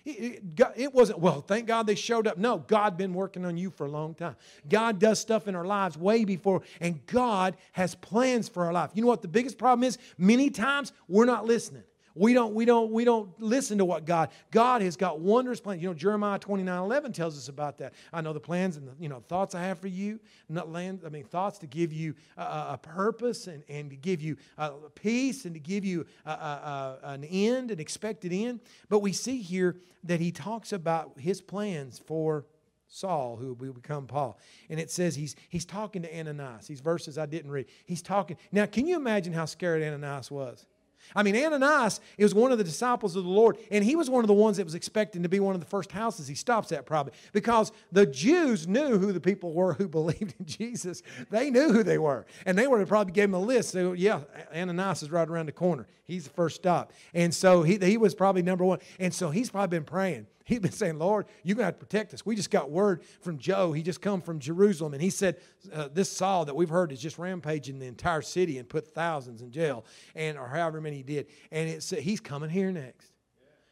It, 0.05 0.43
it, 0.75 0.93
wasn't, 0.93 1.19
well, 1.19 1.39
thank 1.39 1.65
God 1.65 1.87
they 1.87 1.95
showed 1.95 2.27
up. 2.27 2.37
No, 2.37 2.57
God 2.57 2.97
been 2.97 3.13
working 3.13 3.45
on 3.45 3.55
you 3.55 3.69
for 3.69 3.85
a 3.85 3.89
long 3.89 4.15
time. 4.15 4.35
God 4.67 4.99
does 4.99 5.17
stuff 5.19 5.47
in 5.47 5.55
our 5.55 5.63
lives 5.63 5.97
way 5.97 6.25
before, 6.25 6.61
and 6.81 7.05
God 7.05 7.55
has 7.71 7.95
plans 7.95 8.49
for 8.49 8.65
our 8.65 8.73
life. 8.73 8.91
You 8.93 9.01
know 9.01 9.07
what 9.07 9.21
the 9.21 9.29
biggest 9.29 9.57
problem 9.57 9.85
is? 9.85 9.97
Many 10.17 10.49
times 10.49 10.91
we're 11.07 11.25
not 11.25 11.45
listening. 11.45 11.83
We 12.15 12.33
don't, 12.33 12.53
we 12.53 12.65
don't, 12.65 12.91
we 12.91 13.05
don't 13.05 13.29
listen 13.41 13.79
to 13.79 13.85
what 13.85 14.05
God. 14.05 14.29
God 14.51 14.83
has 14.83 14.95
got 14.95 15.19
wondrous 15.19 15.59
plans. 15.59 15.81
You 15.81 15.89
know, 15.89 15.95
Jeremiah 15.95 16.37
29, 16.37 16.79
11 16.79 17.11
tells 17.11 17.37
us 17.37 17.47
about 17.47 17.79
that. 17.79 17.93
I 18.11 18.21
know 18.21 18.33
the 18.33 18.39
plans 18.39 18.77
and 18.77 18.87
the, 18.87 18.91
you 18.99 19.09
know 19.09 19.23
thoughts 19.27 19.55
I 19.55 19.63
have 19.63 19.79
for 19.79 19.87
you, 19.87 20.19
not 20.47 20.71
land, 20.71 21.01
I 21.05 21.09
mean 21.09 21.23
thoughts 21.23 21.57
to 21.59 21.67
give 21.67 21.91
you 21.91 22.13
a, 22.37 22.77
purpose 22.77 23.47
and, 23.47 23.63
and 23.67 23.89
to 23.89 23.95
give 23.95 24.21
you 24.21 24.37
a 24.57 24.71
peace 24.93 25.45
and 25.45 25.55
to 25.55 25.59
give 25.59 25.83
you 25.83 26.05
an 26.25 27.23
end, 27.23 27.71
an 27.71 27.79
expected 27.79 28.31
end. 28.31 28.59
But 28.89 28.99
we 28.99 29.11
see 29.11 29.41
here 29.41 29.77
that 30.03 30.19
he 30.19 30.31
talks 30.31 30.71
about 30.71 31.13
his 31.17 31.41
plans 31.41 31.99
for 32.05 32.45
Saul, 32.87 33.37
who 33.37 33.53
will 33.53 33.73
become 33.73 34.05
Paul. 34.05 34.37
And 34.69 34.79
it 34.79 34.91
says 34.91 35.15
he's, 35.15 35.35
he's 35.49 35.65
talking 35.65 36.03
to 36.03 36.19
Ananias. 36.19 36.67
These 36.67 36.81
verses 36.81 37.17
I 37.17 37.25
didn't 37.25 37.49
read. 37.49 37.65
He's 37.85 38.03
talking. 38.03 38.37
Now, 38.51 38.67
can 38.67 38.85
you 38.85 38.95
imagine 38.97 39.33
how 39.33 39.45
scared 39.45 39.81
Ananias 39.81 40.29
was? 40.29 40.67
I 41.15 41.23
mean, 41.23 41.35
Ananias 41.35 41.99
is 42.17 42.33
one 42.33 42.51
of 42.51 42.57
the 42.57 42.63
disciples 42.63 43.15
of 43.15 43.23
the 43.23 43.29
Lord, 43.29 43.57
and 43.71 43.83
he 43.83 43.95
was 43.95 44.09
one 44.09 44.23
of 44.23 44.27
the 44.27 44.33
ones 44.33 44.57
that 44.57 44.63
was 44.63 44.75
expecting 44.75 45.23
to 45.23 45.29
be 45.29 45.39
one 45.39 45.55
of 45.55 45.61
the 45.61 45.67
first 45.67 45.91
houses 45.91 46.27
he 46.27 46.35
stops 46.35 46.71
at, 46.71 46.85
probably, 46.85 47.13
because 47.31 47.71
the 47.91 48.05
Jews 48.05 48.67
knew 48.67 48.97
who 48.97 49.11
the 49.11 49.19
people 49.19 49.53
were 49.53 49.73
who 49.73 49.87
believed 49.93 50.35
in 50.39 50.45
Jesus. 50.45 51.03
They 51.29 51.49
knew 51.49 51.71
who 51.71 51.83
they 51.83 51.97
were, 51.97 52.25
and 52.45 52.57
they 52.57 52.67
would 52.67 52.79
have 52.79 52.89
probably 52.89 53.13
gave 53.13 53.25
him 53.25 53.33
a 53.35 53.39
list. 53.39 53.71
So, 53.71 53.93
yeah, 53.93 54.21
Ananias 54.55 55.03
is 55.03 55.11
right 55.11 55.27
around 55.27 55.47
the 55.47 55.51
corner. 55.51 55.87
He's 56.05 56.25
the 56.25 56.31
first 56.31 56.57
stop. 56.57 56.91
And 57.13 57.33
so 57.33 57.63
he, 57.63 57.77
he 57.77 57.97
was 57.97 58.13
probably 58.13 58.41
number 58.41 58.65
one. 58.65 58.79
And 58.99 59.13
so 59.13 59.29
he's 59.29 59.49
probably 59.49 59.79
been 59.79 59.85
praying. 59.85 60.27
He's 60.45 60.59
been 60.59 60.71
saying, 60.71 60.99
Lord, 60.99 61.27
you're 61.43 61.55
going 61.55 61.71
to 61.71 61.77
protect 61.77 62.13
us. 62.13 62.25
We 62.25 62.35
just 62.35 62.51
got 62.51 62.69
word 62.69 63.03
from 63.21 63.37
Joe. 63.37 63.71
He 63.71 63.81
just 63.81 64.01
come 64.01 64.21
from 64.21 64.39
Jerusalem, 64.39 64.93
and 64.93 65.01
he 65.01 65.09
said, 65.09 65.37
uh, 65.71 65.87
this 65.93 66.11
Saul 66.11 66.45
that 66.45 66.55
we've 66.55 66.69
heard 66.69 66.91
is 66.91 66.99
just 66.99 67.17
rampaging 67.17 67.79
the 67.79 67.85
entire 67.85 68.21
city 68.21 68.57
and 68.57 68.67
put 68.67 68.87
thousands 68.87 69.41
in 69.41 69.51
jail, 69.51 69.85
and 70.15 70.37
or 70.37 70.47
however 70.47 70.81
many 70.81 70.97
he 70.97 71.03
did. 71.03 71.27
And 71.51 71.69
it 71.69 71.83
said, 71.83 71.99
he's 71.99 72.19
coming 72.19 72.49
here 72.49 72.71
next. 72.71 73.11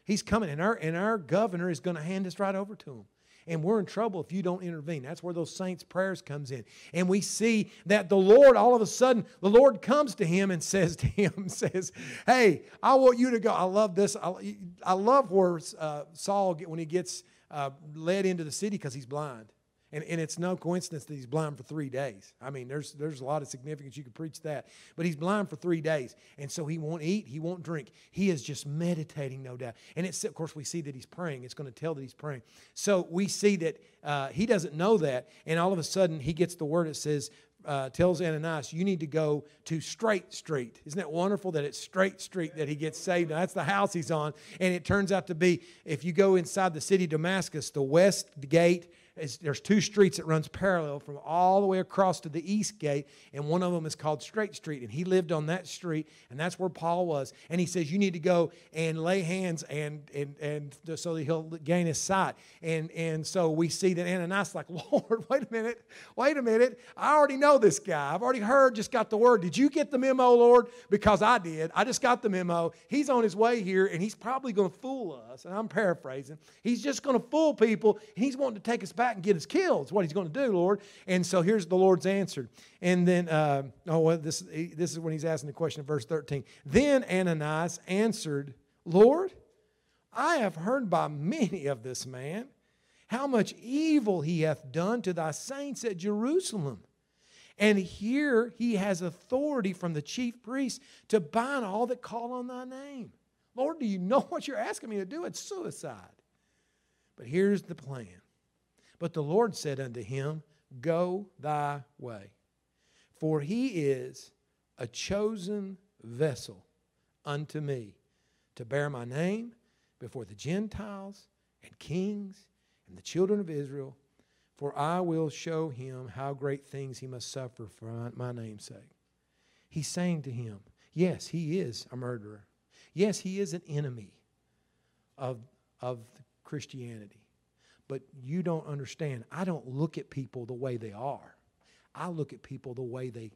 He's 0.04 0.22
coming, 0.22 0.50
and 0.50 0.60
our, 0.60 0.74
and 0.74 0.96
our 0.96 1.18
governor 1.18 1.70
is 1.70 1.80
going 1.80 1.96
to 1.96 2.02
hand 2.02 2.26
us 2.26 2.38
right 2.38 2.54
over 2.54 2.74
to 2.74 2.90
him 2.90 3.04
and 3.46 3.62
we're 3.62 3.80
in 3.80 3.86
trouble 3.86 4.20
if 4.20 4.32
you 4.32 4.42
don't 4.42 4.62
intervene. 4.62 5.02
That's 5.02 5.22
where 5.22 5.34
those 5.34 5.54
saints 5.54 5.82
prayers 5.82 6.22
comes 6.22 6.50
in. 6.50 6.64
And 6.92 7.08
we 7.08 7.20
see 7.20 7.70
that 7.86 8.08
the 8.08 8.16
lord 8.16 8.56
all 8.56 8.74
of 8.74 8.82
a 8.82 8.86
sudden 8.86 9.24
the 9.40 9.50
lord 9.50 9.82
comes 9.82 10.14
to 10.16 10.24
him 10.24 10.50
and 10.50 10.62
says 10.72 10.96
to 10.96 11.06
him 11.06 11.44
says 11.48 11.92
hey 12.26 12.62
i 12.82 12.94
want 12.94 13.18
you 13.18 13.30
to 13.30 13.40
go. 13.40 13.52
I 13.52 13.64
love 13.64 13.94
this. 13.94 14.16
I, 14.16 14.56
I 14.84 14.92
love 14.92 15.30
where 15.30 15.60
uh, 15.78 16.04
saul 16.12 16.54
when 16.66 16.78
he 16.78 16.84
gets 16.84 17.24
uh, 17.50 17.70
led 17.94 18.26
into 18.26 18.44
the 18.44 18.52
city 18.52 18.76
because 18.76 18.94
he's 18.94 19.06
blind 19.06 19.52
and, 19.92 20.02
and 20.04 20.20
it's 20.20 20.38
no 20.38 20.56
coincidence 20.56 21.04
that 21.04 21.14
he's 21.14 21.26
blind 21.26 21.56
for 21.58 21.62
three 21.62 21.90
days. 21.90 22.32
I 22.40 22.50
mean, 22.50 22.66
there's, 22.66 22.92
there's 22.92 23.20
a 23.20 23.24
lot 23.24 23.42
of 23.42 23.48
significance. 23.48 23.96
You 23.96 24.04
could 24.04 24.14
preach 24.14 24.40
that. 24.42 24.68
But 24.96 25.04
he's 25.04 25.16
blind 25.16 25.50
for 25.50 25.56
three 25.56 25.80
days. 25.80 26.16
And 26.38 26.50
so 26.50 26.64
he 26.66 26.78
won't 26.78 27.02
eat, 27.02 27.28
he 27.28 27.38
won't 27.38 27.62
drink. 27.62 27.92
He 28.10 28.30
is 28.30 28.42
just 28.42 28.66
meditating, 28.66 29.42
no 29.42 29.56
doubt. 29.56 29.74
And 29.94 30.06
it's, 30.06 30.24
of 30.24 30.34
course, 30.34 30.56
we 30.56 30.64
see 30.64 30.80
that 30.82 30.94
he's 30.94 31.06
praying. 31.06 31.44
It's 31.44 31.54
going 31.54 31.70
to 31.70 31.78
tell 31.78 31.94
that 31.94 32.00
he's 32.00 32.14
praying. 32.14 32.42
So 32.74 33.06
we 33.10 33.28
see 33.28 33.56
that 33.56 33.76
uh, 34.02 34.28
he 34.28 34.46
doesn't 34.46 34.74
know 34.74 34.96
that. 34.98 35.28
And 35.46 35.60
all 35.60 35.72
of 35.72 35.78
a 35.78 35.84
sudden, 35.84 36.20
he 36.20 36.32
gets 36.32 36.54
the 36.54 36.64
word 36.64 36.88
that 36.88 36.96
says, 36.96 37.30
uh, 37.64 37.90
tells 37.90 38.20
Ananias, 38.20 38.72
you 38.72 38.84
need 38.84 39.00
to 39.00 39.06
go 39.06 39.44
to 39.66 39.80
Straight 39.80 40.32
Street. 40.32 40.80
Isn't 40.84 40.98
it 40.98 41.08
wonderful 41.08 41.52
that 41.52 41.64
it's 41.64 41.78
Straight 41.78 42.20
Street 42.20 42.56
that 42.56 42.68
he 42.68 42.74
gets 42.74 42.98
saved? 42.98 43.30
Now, 43.30 43.40
that's 43.40 43.54
the 43.54 43.62
house 43.62 43.92
he's 43.92 44.10
on. 44.10 44.32
And 44.58 44.74
it 44.74 44.84
turns 44.84 45.12
out 45.12 45.28
to 45.28 45.34
be, 45.34 45.62
if 45.84 46.04
you 46.04 46.12
go 46.12 46.36
inside 46.36 46.74
the 46.74 46.80
city 46.80 47.06
Damascus, 47.06 47.70
the 47.70 47.82
west 47.82 48.28
gate 48.48 48.92
there's 49.14 49.60
two 49.60 49.82
streets 49.82 50.16
that 50.16 50.24
runs 50.24 50.48
parallel 50.48 50.98
from 50.98 51.18
all 51.22 51.60
the 51.60 51.66
way 51.66 51.80
across 51.80 52.18
to 52.20 52.30
the 52.30 52.50
east 52.50 52.78
gate, 52.78 53.06
and 53.34 53.46
one 53.46 53.62
of 53.62 53.70
them 53.70 53.84
is 53.84 53.94
called 53.94 54.22
Straight 54.22 54.54
Street. 54.54 54.80
And 54.80 54.90
he 54.90 55.04
lived 55.04 55.32
on 55.32 55.46
that 55.46 55.66
street, 55.66 56.08
and 56.30 56.40
that's 56.40 56.58
where 56.58 56.70
Paul 56.70 57.04
was. 57.04 57.34
And 57.50 57.60
he 57.60 57.66
says, 57.66 57.92
You 57.92 57.98
need 57.98 58.14
to 58.14 58.18
go 58.18 58.52
and 58.72 59.02
lay 59.02 59.20
hands 59.20 59.64
and 59.64 60.10
and 60.14 60.34
and 60.40 60.98
so 60.98 61.14
that 61.14 61.24
he'll 61.24 61.42
gain 61.42 61.86
his 61.86 61.98
sight. 61.98 62.36
And 62.62 62.90
and 62.92 63.26
so 63.26 63.50
we 63.50 63.68
see 63.68 63.92
that 63.92 64.06
Ananias 64.06 64.54
like, 64.54 64.66
Lord, 64.92 65.26
wait 65.28 65.42
a 65.42 65.48
minute, 65.50 65.84
wait 66.16 66.38
a 66.38 66.42
minute. 66.42 66.80
I 66.96 67.14
already 67.14 67.36
know 67.36 67.58
this 67.58 67.78
guy. 67.78 68.14
I've 68.14 68.22
already 68.22 68.40
heard, 68.40 68.74
just 68.74 68.90
got 68.90 69.10
the 69.10 69.18
word. 69.18 69.42
Did 69.42 69.58
you 69.58 69.68
get 69.68 69.90
the 69.90 69.98
memo, 69.98 70.30
Lord? 70.30 70.68
Because 70.88 71.20
I 71.20 71.36
did. 71.36 71.70
I 71.74 71.84
just 71.84 72.00
got 72.00 72.22
the 72.22 72.30
memo. 72.30 72.72
He's 72.88 73.10
on 73.10 73.22
his 73.24 73.36
way 73.36 73.62
here, 73.62 73.86
and 73.88 74.00
he's 74.00 74.14
probably 74.14 74.54
going 74.54 74.70
to 74.70 74.78
fool 74.78 75.22
us. 75.30 75.44
And 75.44 75.54
I'm 75.54 75.68
paraphrasing. 75.68 76.38
He's 76.62 76.82
just 76.82 77.02
going 77.02 77.20
to 77.20 77.26
fool 77.28 77.52
people, 77.52 77.98
and 78.16 78.24
he's 78.24 78.38
wanting 78.38 78.54
to 78.54 78.62
take 78.62 78.82
us 78.82 78.90
back 78.90 79.01
back 79.02 79.16
and 79.16 79.24
get 79.24 79.36
us 79.36 79.46
killed. 79.46 79.90
What 79.90 80.04
he's 80.04 80.12
going 80.12 80.30
to 80.30 80.46
do, 80.46 80.52
Lord. 80.52 80.80
And 81.06 81.26
so 81.26 81.42
here's 81.42 81.66
the 81.66 81.76
Lord's 81.76 82.06
answer. 82.06 82.48
And 82.80 83.06
then, 83.06 83.28
uh, 83.28 83.64
oh, 83.88 83.98
well, 83.98 84.18
this, 84.18 84.40
this 84.40 84.92
is 84.92 85.00
when 85.00 85.12
he's 85.12 85.24
asking 85.24 85.48
the 85.48 85.52
question 85.52 85.80
in 85.80 85.86
verse 85.86 86.04
13. 86.04 86.44
Then 86.64 87.04
Ananias 87.10 87.80
answered, 87.88 88.54
Lord, 88.84 89.32
I 90.12 90.36
have 90.36 90.56
heard 90.56 90.88
by 90.88 91.08
many 91.08 91.66
of 91.66 91.82
this 91.82 92.06
man 92.06 92.46
how 93.08 93.26
much 93.26 93.54
evil 93.60 94.20
he 94.20 94.42
hath 94.42 94.70
done 94.70 95.02
to 95.02 95.12
thy 95.12 95.32
saints 95.32 95.84
at 95.84 95.96
Jerusalem. 95.96 96.80
And 97.58 97.78
here 97.78 98.52
he 98.56 98.76
has 98.76 99.02
authority 99.02 99.72
from 99.72 99.92
the 99.92 100.02
chief 100.02 100.42
priest 100.42 100.80
to 101.08 101.20
bind 101.20 101.64
all 101.64 101.86
that 101.88 102.02
call 102.02 102.32
on 102.32 102.46
thy 102.46 102.64
name. 102.64 103.12
Lord, 103.54 103.80
do 103.80 103.86
you 103.86 103.98
know 103.98 104.20
what 104.28 104.46
you're 104.46 104.56
asking 104.56 104.90
me 104.90 104.96
to 104.96 105.04
do? 105.04 105.24
It's 105.24 105.40
suicide. 105.40 105.96
But 107.16 107.26
here's 107.26 107.62
the 107.62 107.74
plan. 107.74 108.21
But 109.02 109.14
the 109.14 109.22
Lord 109.22 109.56
said 109.56 109.80
unto 109.80 110.00
him, 110.00 110.44
Go 110.80 111.26
thy 111.40 111.82
way, 111.98 112.30
for 113.16 113.40
he 113.40 113.66
is 113.66 114.30
a 114.78 114.86
chosen 114.86 115.76
vessel 116.04 116.64
unto 117.24 117.60
me 117.60 117.96
to 118.54 118.64
bear 118.64 118.88
my 118.88 119.04
name 119.04 119.54
before 119.98 120.24
the 120.24 120.36
Gentiles 120.36 121.26
and 121.64 121.76
kings 121.80 122.46
and 122.86 122.96
the 122.96 123.02
children 123.02 123.40
of 123.40 123.50
Israel 123.50 123.96
for 124.56 124.78
I 124.78 125.00
will 125.00 125.28
show 125.28 125.70
him 125.70 126.06
how 126.06 126.32
great 126.34 126.64
things 126.64 126.98
he 126.98 127.08
must 127.08 127.32
suffer 127.32 127.66
for 127.66 128.12
my, 128.14 128.30
name's 128.30 128.66
sake. 128.66 128.96
He's 129.68 129.88
saying 129.88 130.22
to 130.22 130.30
him, 130.30 130.60
yes, 130.94 131.26
he 131.26 131.58
is 131.58 131.88
a 131.90 131.96
murderer. 131.96 132.46
Yes, 132.94 133.18
he 133.18 133.40
is 133.40 133.54
an 133.54 133.62
enemy 133.66 134.12
of, 135.18 135.40
of 135.80 135.98
Christianity. 136.44 137.21
But 137.92 138.00
you 138.24 138.42
don't 138.42 138.66
understand. 138.66 139.24
I 139.30 139.44
don't 139.44 139.68
look 139.68 139.98
at 139.98 140.08
people 140.08 140.46
the 140.46 140.54
way 140.54 140.78
they 140.78 140.92
are. 140.92 141.36
I 141.94 142.08
look 142.08 142.32
at 142.32 142.42
people 142.42 142.72
the 142.72 142.80
way 142.80 143.10
they 143.10 143.32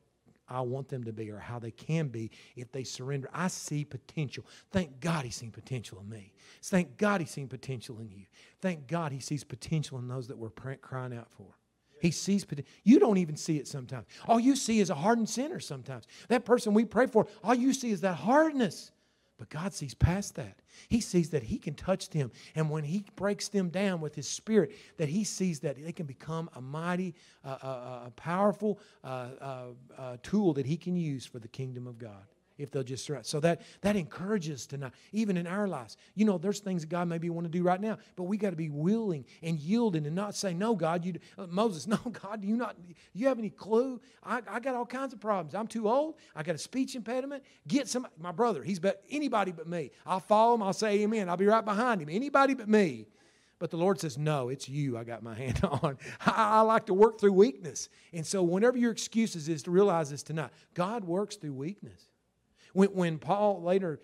I 0.49 0.62
want 0.62 0.88
them 0.88 1.05
to 1.05 1.12
be 1.12 1.31
or 1.31 1.38
how 1.38 1.59
they 1.59 1.73
can 1.73 2.09
be 2.09 2.31
if 2.55 2.73
they 2.73 2.83
surrender. 2.83 3.29
I 3.35 3.49
see 3.49 3.85
potential. 3.85 4.47
Thank 4.71 4.99
God 5.01 5.27
He's 5.27 5.37
seen 5.37 5.51
potential 5.51 6.01
in 6.01 6.09
me. 6.09 6.33
Thank 6.62 6.97
God 6.97 7.21
He's 7.21 7.33
seen 7.33 7.49
potential 7.49 7.99
in 7.99 8.11
you. 8.11 8.25
Thank 8.62 8.87
God 8.87 9.12
He 9.12 9.21
sees 9.21 9.45
potential 9.45 9.99
in 9.99 10.09
those 10.09 10.27
that 10.29 10.38
we're 10.38 10.49
crying 10.49 11.14
out 11.14 11.31
for. 11.31 11.59
He 12.01 12.11
sees 12.11 12.47
potential. 12.47 12.73
You 12.83 12.99
don't 12.99 13.19
even 13.19 13.37
see 13.37 13.59
it 13.59 13.69
sometimes. 13.69 14.07
All 14.27 14.40
you 14.40 14.57
see 14.57 14.81
is 14.81 14.88
a 14.88 14.95
hardened 14.95 15.29
sinner 15.29 15.61
sometimes. 15.61 16.07
That 16.29 16.47
person 16.47 16.73
we 16.73 16.87
pray 16.87 17.09
for, 17.09 17.27
all 17.45 17.55
you 17.55 17.75
see 17.75 17.90
is 17.90 18.01
that 18.01 18.14
hardness. 18.14 18.90
But 19.38 19.51
God 19.51 19.75
sees 19.75 19.94
past 19.94 20.35
that. 20.37 20.62
He 20.88 21.01
sees 21.01 21.31
that 21.31 21.42
He 21.42 21.59
can 21.59 21.75
touch 21.75 22.09
them. 22.11 22.31
And 22.55 22.70
when 22.70 22.85
He 22.85 23.05
breaks 23.16 23.49
them 23.49 23.68
down 23.68 24.01
with 24.01 24.14
His 24.14 24.29
Spirit, 24.29 24.72
that 24.96 25.09
He 25.09 25.25
sees 25.25 25.61
that 25.61 25.83
they 25.83 25.92
can 25.92 26.07
become 26.07 26.49
a 26.55 26.61
mighty, 26.61 27.14
uh, 27.44 27.59
uh, 27.62 27.66
uh, 27.66 28.11
powerful 28.11 28.79
uh, 29.05 29.29
uh, 29.40 29.64
uh, 29.99 30.16
tool 30.22 30.55
that 30.55 30.66
He 30.66 30.77
can 30.77 30.96
use 30.96 31.27
for 31.27 31.38
the 31.38 31.49
kingdom 31.49 31.87
of 31.87 31.99
God 31.99 32.25
if 32.59 32.71
they'll 32.71 32.83
just 32.83 33.05
surrender. 33.05 33.25
So 33.25 33.40
that 33.40 33.62
that 33.83 33.97
encourages 33.97 34.66
tonight, 34.66 34.92
even 35.12 35.37
in 35.37 35.47
our 35.47 35.69
lives. 35.69 35.97
You 36.14 36.25
know, 36.25 36.38
there's 36.38 36.61
things 36.61 36.83
that 36.83 36.88
God 36.88 37.09
maybe 37.09 37.31
want 37.31 37.47
to 37.47 37.51
do 37.51 37.62
right 37.62 37.81
now, 37.81 37.99
but 38.16 38.25
we 38.25 38.37
got 38.37 38.51
to 38.51 38.57
be 38.57 38.71
willing 38.71 39.25
and 39.42 39.59
yielding 39.59 40.07
and 40.07 40.14
not 40.14 40.35
say, 40.35 40.55
"No, 40.55 40.75
God, 40.75 41.05
you 41.05 41.14
uh, 41.38 41.47
Moses, 41.49 41.87
no, 41.87 41.97
God, 41.97 42.40
do 42.42 42.49
you 42.49 42.57
not 42.57 42.77
you 43.12 43.29
have 43.29 43.38
any 43.38 43.51
clue? 43.51 44.01
I, 44.23 44.42
I 44.49 44.61
got 44.61 44.75
all 44.75 44.87
kinds 44.87 45.12
of 45.12 45.21
problems. 45.21 45.55
I'm 45.55 45.66
too 45.66 45.88
old. 45.88 46.16
I 46.35 46.42
got 46.42 46.55
a 46.55 46.59
speech 46.59 46.95
impediment. 46.95 47.42
Get 47.66 47.88
some 47.88 48.07
my 48.19 48.33
brother. 48.33 48.62
He's 48.62 48.79
but 48.79 49.03
anybody 49.11 49.53
but 49.53 49.69
me. 49.69 49.90
I'll 50.05 50.21
follow 50.21 50.55
him. 50.55 50.62
I'll 50.62 50.73
say 50.73 51.03
Amen. 51.03 51.29
I'll 51.29 51.37
be 51.37 51.47
right 51.47 51.64
behind 51.64 52.03
him. 52.03 52.09
Anybody 52.11 52.55
but 52.55 52.69
me." 52.69 53.07
But 53.59 53.71
the 53.71 53.79
Lord 53.79 53.99
says, 53.99 54.19
No, 54.19 54.51
it's 54.51 54.69
you 54.69 54.99
I 54.99 55.05
got 55.05 55.23
my 55.23 55.35
hand 55.42 55.61
on. 55.64 55.99
I, 56.21 56.59
I, 56.59 56.61
like 56.61 56.87
to 56.87 56.95
work 56.95 57.19
through 57.19 57.33
weakness. 57.33 57.88
And 58.12 58.27
so, 58.27 58.42
whenever 58.42 58.77
your 58.77 58.92
excuses 58.92 59.49
is 59.49 59.62
to 59.64 59.71
realize 59.71 60.11
this 60.11 60.23
tonight, 60.23 60.51
God 60.75 61.05
works 61.05 61.37
through 61.37 61.55
weakness. 61.55 62.03
When, 62.77 62.91
when 62.91 63.19
Paul 63.19 63.62
later 63.62 64.01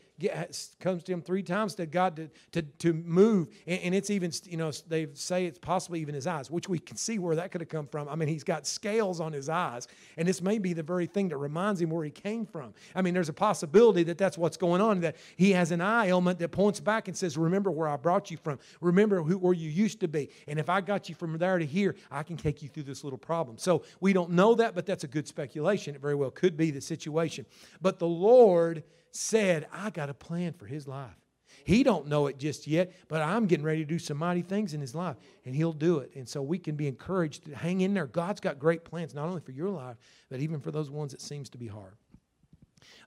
comes 0.80 1.02
to 1.04 1.12
him 1.12 1.22
three 1.22 1.42
times 1.42 1.74
to 1.76 1.86
God 1.86 2.16
to, 2.16 2.30
to, 2.52 2.62
to 2.62 2.92
move, 2.92 3.48
and, 3.66 3.80
and, 3.80 3.94
it's 3.94 4.10
even, 4.10 4.32
you 4.44 4.56
know, 4.56 4.70
they 4.88 5.08
say 5.14 5.46
it's 5.46 5.58
possibly 5.58 6.00
even 6.00 6.14
his 6.14 6.26
eyes, 6.26 6.50
which 6.50 6.68
we 6.68 6.78
can 6.78 6.96
see 6.96 7.18
where 7.18 7.36
that 7.36 7.50
could 7.50 7.60
have 7.60 7.68
come 7.68 7.86
from. 7.86 8.08
I 8.08 8.14
mean, 8.14 8.28
he's 8.28 8.44
got 8.44 8.66
scales 8.66 9.20
on 9.20 9.32
his 9.32 9.48
eyes, 9.48 9.88
and 10.16 10.26
this 10.26 10.42
may 10.42 10.58
be 10.58 10.72
the 10.72 10.82
very 10.82 11.06
thing 11.06 11.28
that 11.28 11.36
reminds 11.36 11.80
him 11.80 11.90
where 11.90 12.04
he 12.04 12.10
came 12.10 12.46
from. 12.46 12.74
I 12.94 13.02
mean, 13.02 13.14
there's 13.14 13.28
a 13.28 13.34
possibility 13.34 14.02
that 14.04 14.18
that's 14.18 14.38
what's 14.38 14.56
going 14.56 14.80
on, 14.80 15.00
that 15.00 15.16
he 15.36 15.52
has 15.52 15.70
an 15.70 15.80
eye 15.80 16.06
ailment 16.06 16.38
that 16.38 16.48
points 16.50 16.80
back 16.80 17.08
and 17.08 17.16
says, 17.16 17.36
Remember 17.36 17.70
where 17.70 17.88
I 17.88 17.96
brought 17.96 18.30
you 18.30 18.36
from. 18.36 18.58
Remember 18.80 19.22
who, 19.22 19.38
where 19.38 19.54
you 19.54 19.68
used 19.68 20.00
to 20.00 20.08
be. 20.08 20.30
And 20.46 20.58
if 20.58 20.68
I 20.68 20.80
got 20.80 21.08
you 21.08 21.14
from 21.14 21.36
there 21.38 21.58
to 21.58 21.66
here, 21.66 21.96
I 22.10 22.22
can 22.22 22.36
take 22.36 22.62
you 22.62 22.68
through 22.68 22.84
this 22.84 23.04
little 23.04 23.18
problem. 23.18 23.58
So 23.58 23.82
we 24.00 24.12
don't 24.12 24.30
know 24.30 24.54
that, 24.54 24.74
but 24.74 24.86
that's 24.86 25.04
a 25.04 25.08
good 25.08 25.26
speculation. 25.26 25.94
It 25.94 26.00
very 26.00 26.14
well 26.14 26.30
could 26.30 26.56
be 26.56 26.70
the 26.70 26.80
situation. 26.80 27.46
But 27.80 27.98
the 27.98 28.06
Lord 28.06 28.84
said, 29.12 29.66
I 29.72 29.90
got 29.90 30.10
a 30.10 30.14
plan 30.14 30.52
for 30.52 30.66
his 30.66 30.88
life. 30.88 31.14
He 31.64 31.82
don't 31.82 32.08
know 32.08 32.26
it 32.26 32.38
just 32.38 32.66
yet, 32.66 32.92
but 33.08 33.20
I'm 33.22 33.46
getting 33.46 33.64
ready 33.64 33.80
to 33.80 33.84
do 33.84 33.98
some 33.98 34.16
mighty 34.16 34.42
things 34.42 34.74
in 34.74 34.80
his 34.80 34.94
life, 34.94 35.16
and 35.44 35.54
he'll 35.54 35.72
do 35.72 35.98
it. 35.98 36.12
And 36.16 36.28
so 36.28 36.42
we 36.42 36.58
can 36.58 36.74
be 36.74 36.88
encouraged 36.88 37.44
to 37.44 37.54
hang 37.54 37.82
in 37.82 37.94
there. 37.94 38.06
God's 38.06 38.40
got 38.40 38.58
great 38.58 38.84
plans, 38.84 39.14
not 39.14 39.28
only 39.28 39.40
for 39.40 39.52
your 39.52 39.70
life, 39.70 39.96
but 40.30 40.40
even 40.40 40.60
for 40.60 40.70
those 40.70 40.90
ones 40.90 41.12
that 41.12 41.20
seems 41.20 41.48
to 41.50 41.58
be 41.58 41.68
hard. 41.68 41.94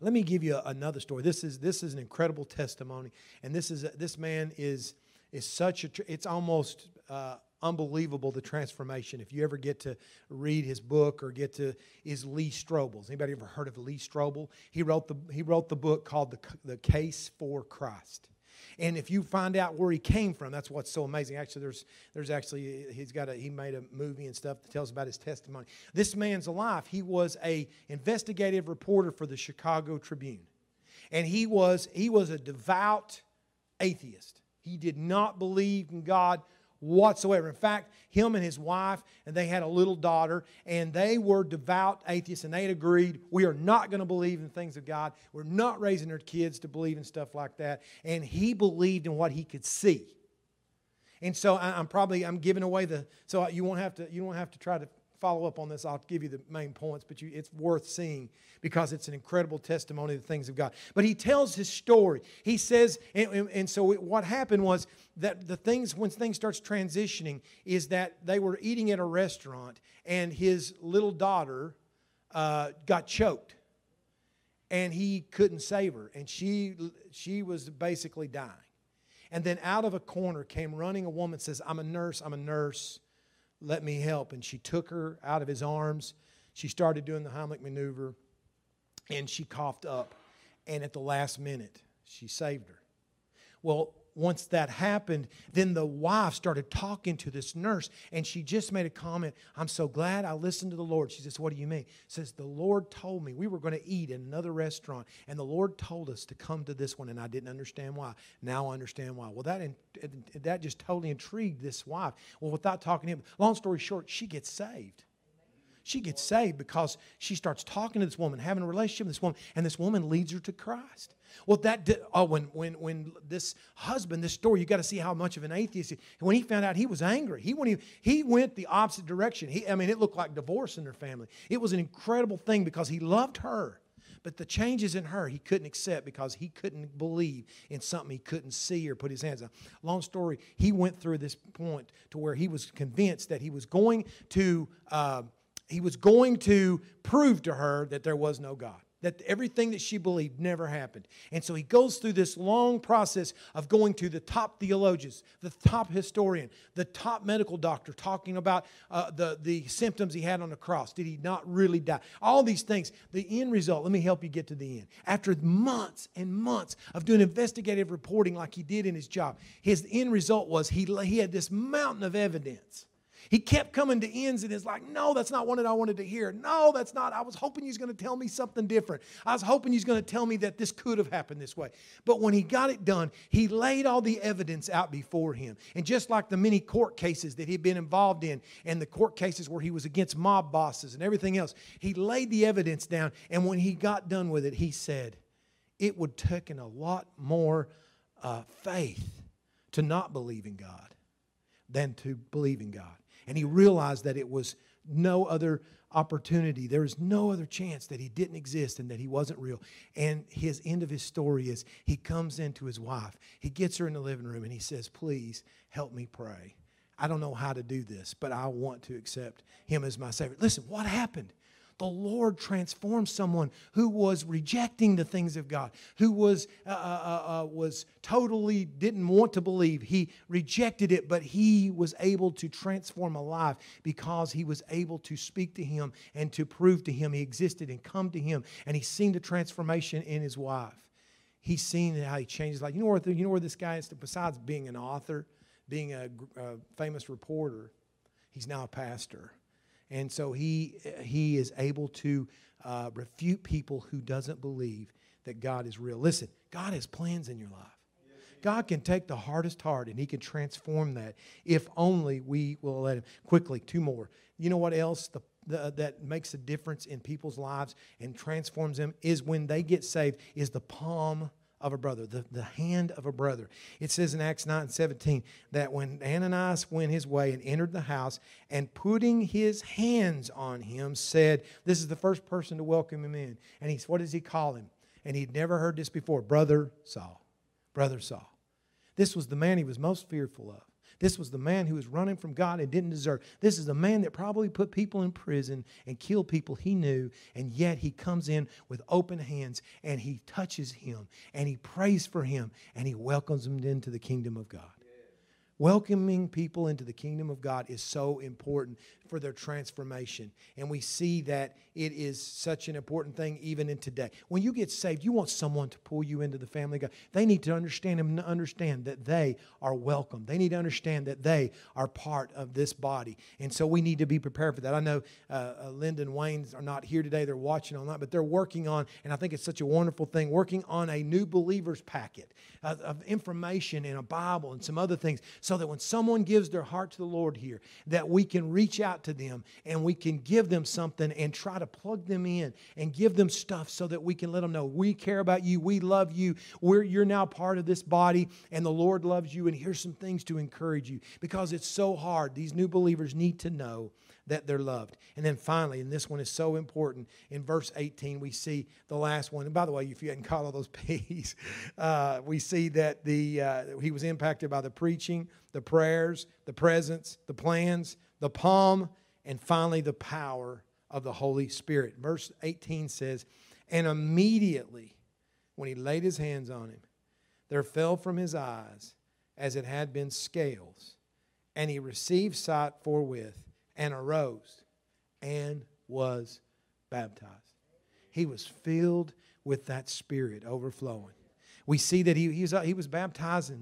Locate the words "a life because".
233.16-234.32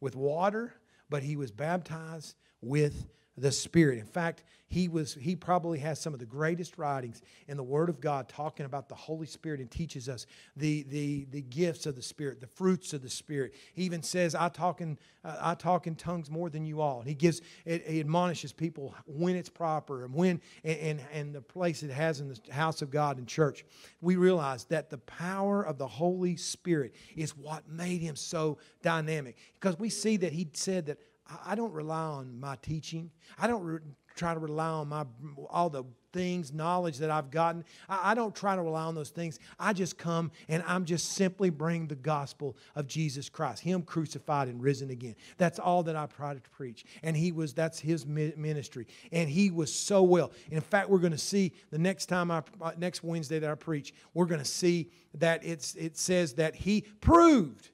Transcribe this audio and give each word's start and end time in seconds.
with 0.00 0.16
water, 0.16 0.72
but 1.12 1.22
he 1.22 1.36
was 1.36 1.50
baptized 1.50 2.36
with 2.62 3.06
the 3.36 3.52
Spirit. 3.52 3.98
In 3.98 4.06
fact, 4.06 4.44
he 4.68 4.88
was 4.88 5.14
he 5.14 5.36
probably 5.36 5.78
has 5.80 6.00
some 6.00 6.14
of 6.14 6.20
the 6.20 6.26
greatest 6.26 6.78
writings 6.78 7.20
in 7.48 7.56
the 7.56 7.62
Word 7.62 7.88
of 7.88 8.00
God 8.00 8.28
talking 8.28 8.64
about 8.64 8.88
the 8.88 8.94
Holy 8.94 9.26
Spirit 9.26 9.60
and 9.60 9.70
teaches 9.70 10.08
us 10.08 10.26
the 10.56 10.82
the 10.84 11.26
the 11.30 11.42
gifts 11.42 11.86
of 11.86 11.94
the 11.94 12.02
Spirit, 12.02 12.40
the 12.40 12.46
fruits 12.46 12.92
of 12.92 13.02
the 13.02 13.10
Spirit. 13.10 13.54
He 13.74 13.84
even 13.84 14.02
says, 14.02 14.34
"I 14.34 14.48
talk 14.48 14.80
in 14.80 14.98
uh, 15.24 15.36
I 15.40 15.54
talk 15.54 15.86
in 15.86 15.94
tongues 15.94 16.30
more 16.30 16.48
than 16.50 16.64
you 16.64 16.80
all." 16.80 17.00
And 17.00 17.08
he 17.08 17.14
gives 17.14 17.42
it, 17.64 17.86
he 17.86 18.00
admonishes 18.00 18.52
people 18.52 18.94
when 19.06 19.36
it's 19.36 19.50
proper 19.50 20.04
and 20.04 20.14
when 20.14 20.40
and, 20.64 20.78
and 20.78 21.00
and 21.12 21.34
the 21.34 21.42
place 21.42 21.82
it 21.82 21.90
has 21.90 22.20
in 22.20 22.28
the 22.28 22.52
house 22.52 22.80
of 22.80 22.90
God 22.90 23.18
and 23.18 23.26
church. 23.26 23.64
We 24.00 24.16
realize 24.16 24.64
that 24.64 24.88
the 24.88 24.98
power 24.98 25.62
of 25.62 25.76
the 25.76 25.88
Holy 25.88 26.36
Spirit 26.36 26.94
is 27.16 27.36
what 27.36 27.68
made 27.68 28.00
him 28.00 28.16
so 28.16 28.58
dynamic 28.82 29.36
because 29.54 29.78
we 29.78 29.90
see 29.90 30.16
that 30.18 30.32
he 30.32 30.48
said 30.54 30.86
that 30.86 30.98
I 31.44 31.54
don't 31.54 31.72
rely 31.72 32.02
on 32.02 32.38
my 32.38 32.56
teaching. 32.62 33.10
I 33.38 33.46
don't 33.46 33.62
re- 33.62 33.78
try 34.16 34.34
to 34.34 34.40
rely 34.40 34.68
on 34.68 34.88
my 34.88 35.06
all 35.48 35.70
the 35.70 35.84
things, 36.12 36.52
knowledge 36.52 36.98
that 36.98 37.10
I've 37.10 37.30
gotten. 37.30 37.64
I, 37.88 38.10
I, 38.10 38.14
don't 38.14 38.34
try 38.34 38.54
to 38.54 38.62
rely 38.62 38.82
on 38.82 38.94
those 38.94 39.10
things. 39.10 39.38
I 39.58 39.72
just 39.72 39.96
come 39.96 40.30
and 40.48 40.62
I'm 40.66 40.84
just 40.84 41.12
simply 41.12 41.50
bring 41.50 41.86
the 41.86 41.94
gospel 41.94 42.56
of 42.74 42.86
Jesus 42.86 43.28
Christ, 43.28 43.62
Him 43.62 43.82
crucified 43.82 44.48
and 44.48 44.62
risen 44.62 44.90
again. 44.90 45.14
That's 45.38 45.58
all 45.58 45.82
that 45.84 45.96
I 45.96 46.06
try 46.06 46.34
to 46.34 46.40
preach. 46.40 46.84
And 47.02 47.16
He 47.16 47.32
was, 47.32 47.54
that's 47.54 47.80
His 47.80 48.06
ministry. 48.06 48.86
And 49.10 49.28
He 49.28 49.50
was 49.50 49.72
so 49.74 50.02
well. 50.02 50.32
And 50.46 50.54
in 50.54 50.60
fact, 50.60 50.90
we're 50.90 50.98
going 50.98 51.12
to 51.12 51.18
see 51.18 51.52
the 51.70 51.78
next 51.78 52.06
time 52.06 52.30
I, 52.30 52.42
uh, 52.60 52.72
next 52.76 53.02
Wednesday 53.02 53.38
that 53.38 53.50
I 53.50 53.54
preach, 53.54 53.94
we're 54.12 54.26
going 54.26 54.40
to 54.40 54.44
see 54.44 54.90
that 55.14 55.44
it's, 55.44 55.74
it 55.76 55.96
says 55.96 56.34
that 56.34 56.54
He 56.54 56.82
proved 57.00 57.70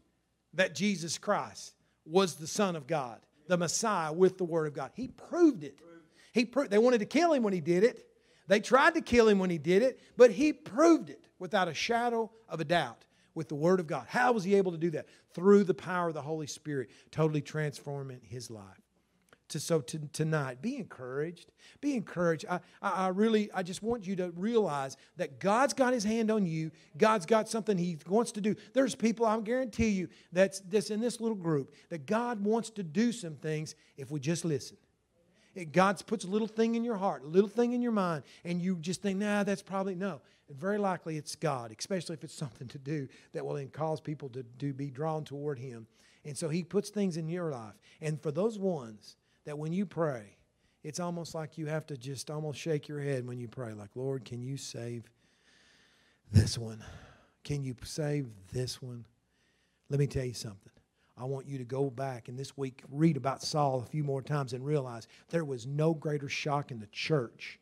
that 0.55 0.75
Jesus 0.75 1.19
Christ 1.19 1.75
was 2.05 2.37
the 2.37 2.47
Son 2.47 2.75
of 2.75 2.87
God, 2.87 3.21
the 3.49 3.57
Messiah 3.57 4.13
with 4.13 4.39
the 4.39 4.45
Word 4.45 4.67
of 4.67 4.75
God. 4.75 4.93
He 4.95 5.09
proved 5.09 5.65
it. 5.65 5.79
He 6.33 6.45
proved, 6.45 6.71
they 6.71 6.79
wanted 6.79 6.99
to 6.99 7.07
kill 7.07 7.33
him 7.33 7.43
when 7.43 7.53
he 7.53 7.61
did 7.61 7.83
it. 7.83 8.07
They 8.47 8.61
tried 8.61 8.95
to 8.95 9.01
kill 9.01 9.29
him 9.29 9.39
when 9.39 9.51
he 9.51 9.59
did 9.59 9.83
it, 9.83 10.01
but 10.17 10.31
he 10.31 10.53
proved 10.53 11.11
it 11.11 11.27
without 11.39 11.69
a 11.69 11.75
shadow 11.75 12.31
of 12.49 12.61
a 12.61 12.65
doubt 12.65 13.05
with 13.35 13.49
the 13.49 13.55
Word 13.55 13.81
of 13.81 13.87
God. 13.87 14.07
How 14.09 14.33
was 14.33 14.45
he 14.45 14.55
able 14.55 14.73
to 14.73 14.79
do 14.79 14.91
that? 14.91 15.07
Through 15.33 15.65
the 15.65 15.75
power 15.75 16.09
of 16.09 16.15
the 16.15 16.23
Holy 16.23 16.47
Spirit, 16.47 16.91
totally 17.11 17.43
transforming 17.43 18.21
his 18.23 18.51
life. 18.51 18.65
To, 19.51 19.61
so 19.61 19.81
to, 19.81 19.99
tonight, 20.13 20.61
be 20.61 20.77
encouraged. 20.77 21.53
Be 21.81 21.95
encouraged. 21.95 22.45
I, 22.51 22.61
I, 22.83 22.91
I, 22.91 23.09
really, 23.09 23.51
I 23.55 23.63
just 23.63 23.83
want 23.83 24.07
you 24.07 24.15
to 24.17 24.31
realize 24.37 24.99
that 25.17 25.41
God's 25.41 25.73
got 25.73 25.95
His 25.95 26.05
hand 26.05 26.31
on 26.31 26.45
you. 26.45 26.71
God's 26.99 27.25
got 27.25 27.49
something 27.49 27.79
He 27.79 27.97
wants 28.07 28.33
to 28.33 28.43
do. 28.43 28.57
There's 28.75 28.95
people, 28.95 29.25
I 29.25 29.41
guarantee 29.41 29.89
you, 29.89 30.09
that's, 30.33 30.61
that's 30.61 30.91
in 30.91 31.01
this 31.01 31.19
little 31.19 31.37
group 31.37 31.73
that 31.89 32.05
God 32.05 32.45
wants 32.45 32.69
to 32.71 32.83
do 32.83 33.11
some 33.11 33.37
things 33.37 33.75
if 33.97 34.11
we 34.11 34.21
just 34.21 34.45
listen. 34.45 34.77
God 35.65 36.05
puts 36.07 36.25
a 36.25 36.29
little 36.29 36.47
thing 36.47 36.75
in 36.75 36.85
your 36.85 36.97
heart, 36.97 37.25
a 37.25 37.27
little 37.27 37.49
thing 37.49 37.73
in 37.73 37.83
your 37.83 37.93
mind, 37.93 38.23
and 38.45 38.61
you 38.63 38.77
just 38.77 39.03
think, 39.03 39.19
nah, 39.19 39.43
that's 39.45 39.63
probably 39.63 39.95
no. 39.95 40.21
And 40.49 40.59
very 40.59 40.79
likely 40.79 41.17
it's 41.17 41.35
God, 41.35 41.75
especially 41.77 42.15
if 42.15 42.25
it's 42.25 42.35
something 42.39 42.69
to 42.69 42.79
do 42.79 43.09
that 43.33 43.45
will 43.45 43.55
then 43.55 43.69
cause 43.69 44.01
people 44.01 44.29
to, 44.31 44.45
to 44.59 44.73
be 44.73 44.91
drawn 44.91 45.25
toward 45.25 45.59
Him. 45.59 45.87
And 46.25 46.37
so 46.37 46.49
He 46.49 46.63
puts 46.63 46.91
things 46.91 47.17
in 47.17 47.29
your 47.29 47.51
life. 47.51 47.75
And 48.01 48.21
for 48.23 48.31
those 48.31 48.59
ones 48.59 49.17
that 49.49 49.57
when 49.57 49.73
you 49.73 49.87
pray, 49.87 50.37
it's 50.85 51.01
almost 51.01 51.35
like 51.35 51.57
you 51.57 51.65
have 51.65 51.87
to 51.87 51.97
just 51.97 52.31
almost 52.31 52.61
shake 52.61 52.87
your 52.87 53.01
head 53.01 53.27
when 53.27 53.39
you 53.39 53.49
pray, 53.49 53.73
like, 53.73 53.89
Lord, 53.95 54.27
can 54.27 54.43
you 54.43 54.59
save 54.59 55.05
this 56.31 56.59
one? 56.59 56.85
Can 57.45 57.65
you 57.65 57.75
save 57.83 58.27
this 58.53 58.83
one? 58.83 59.07
Let 59.89 60.01
me 60.01 60.07
tell 60.07 60.27
you 60.27 60.35
something. 60.35 60.73
I 61.17 61.25
want 61.25 61.47
you 61.47 61.57
to 61.57 61.65
go 61.65 61.89
back 61.89 62.29
and 62.29 62.39
this 62.39 62.59
week 62.59 62.83
read 62.91 63.17
about 63.17 63.43
Saul 63.43 63.81
a 63.81 63.91
few 63.91 64.05
more 64.05 64.21
times 64.21 64.53
and 64.53 64.63
realize 64.63 65.09
there 65.31 65.47
was 65.47 65.67
no 65.67 65.95
greater 65.95 66.29
shock 66.29 66.71
in 66.71 66.79
the 66.79 66.87
church. 66.89 67.59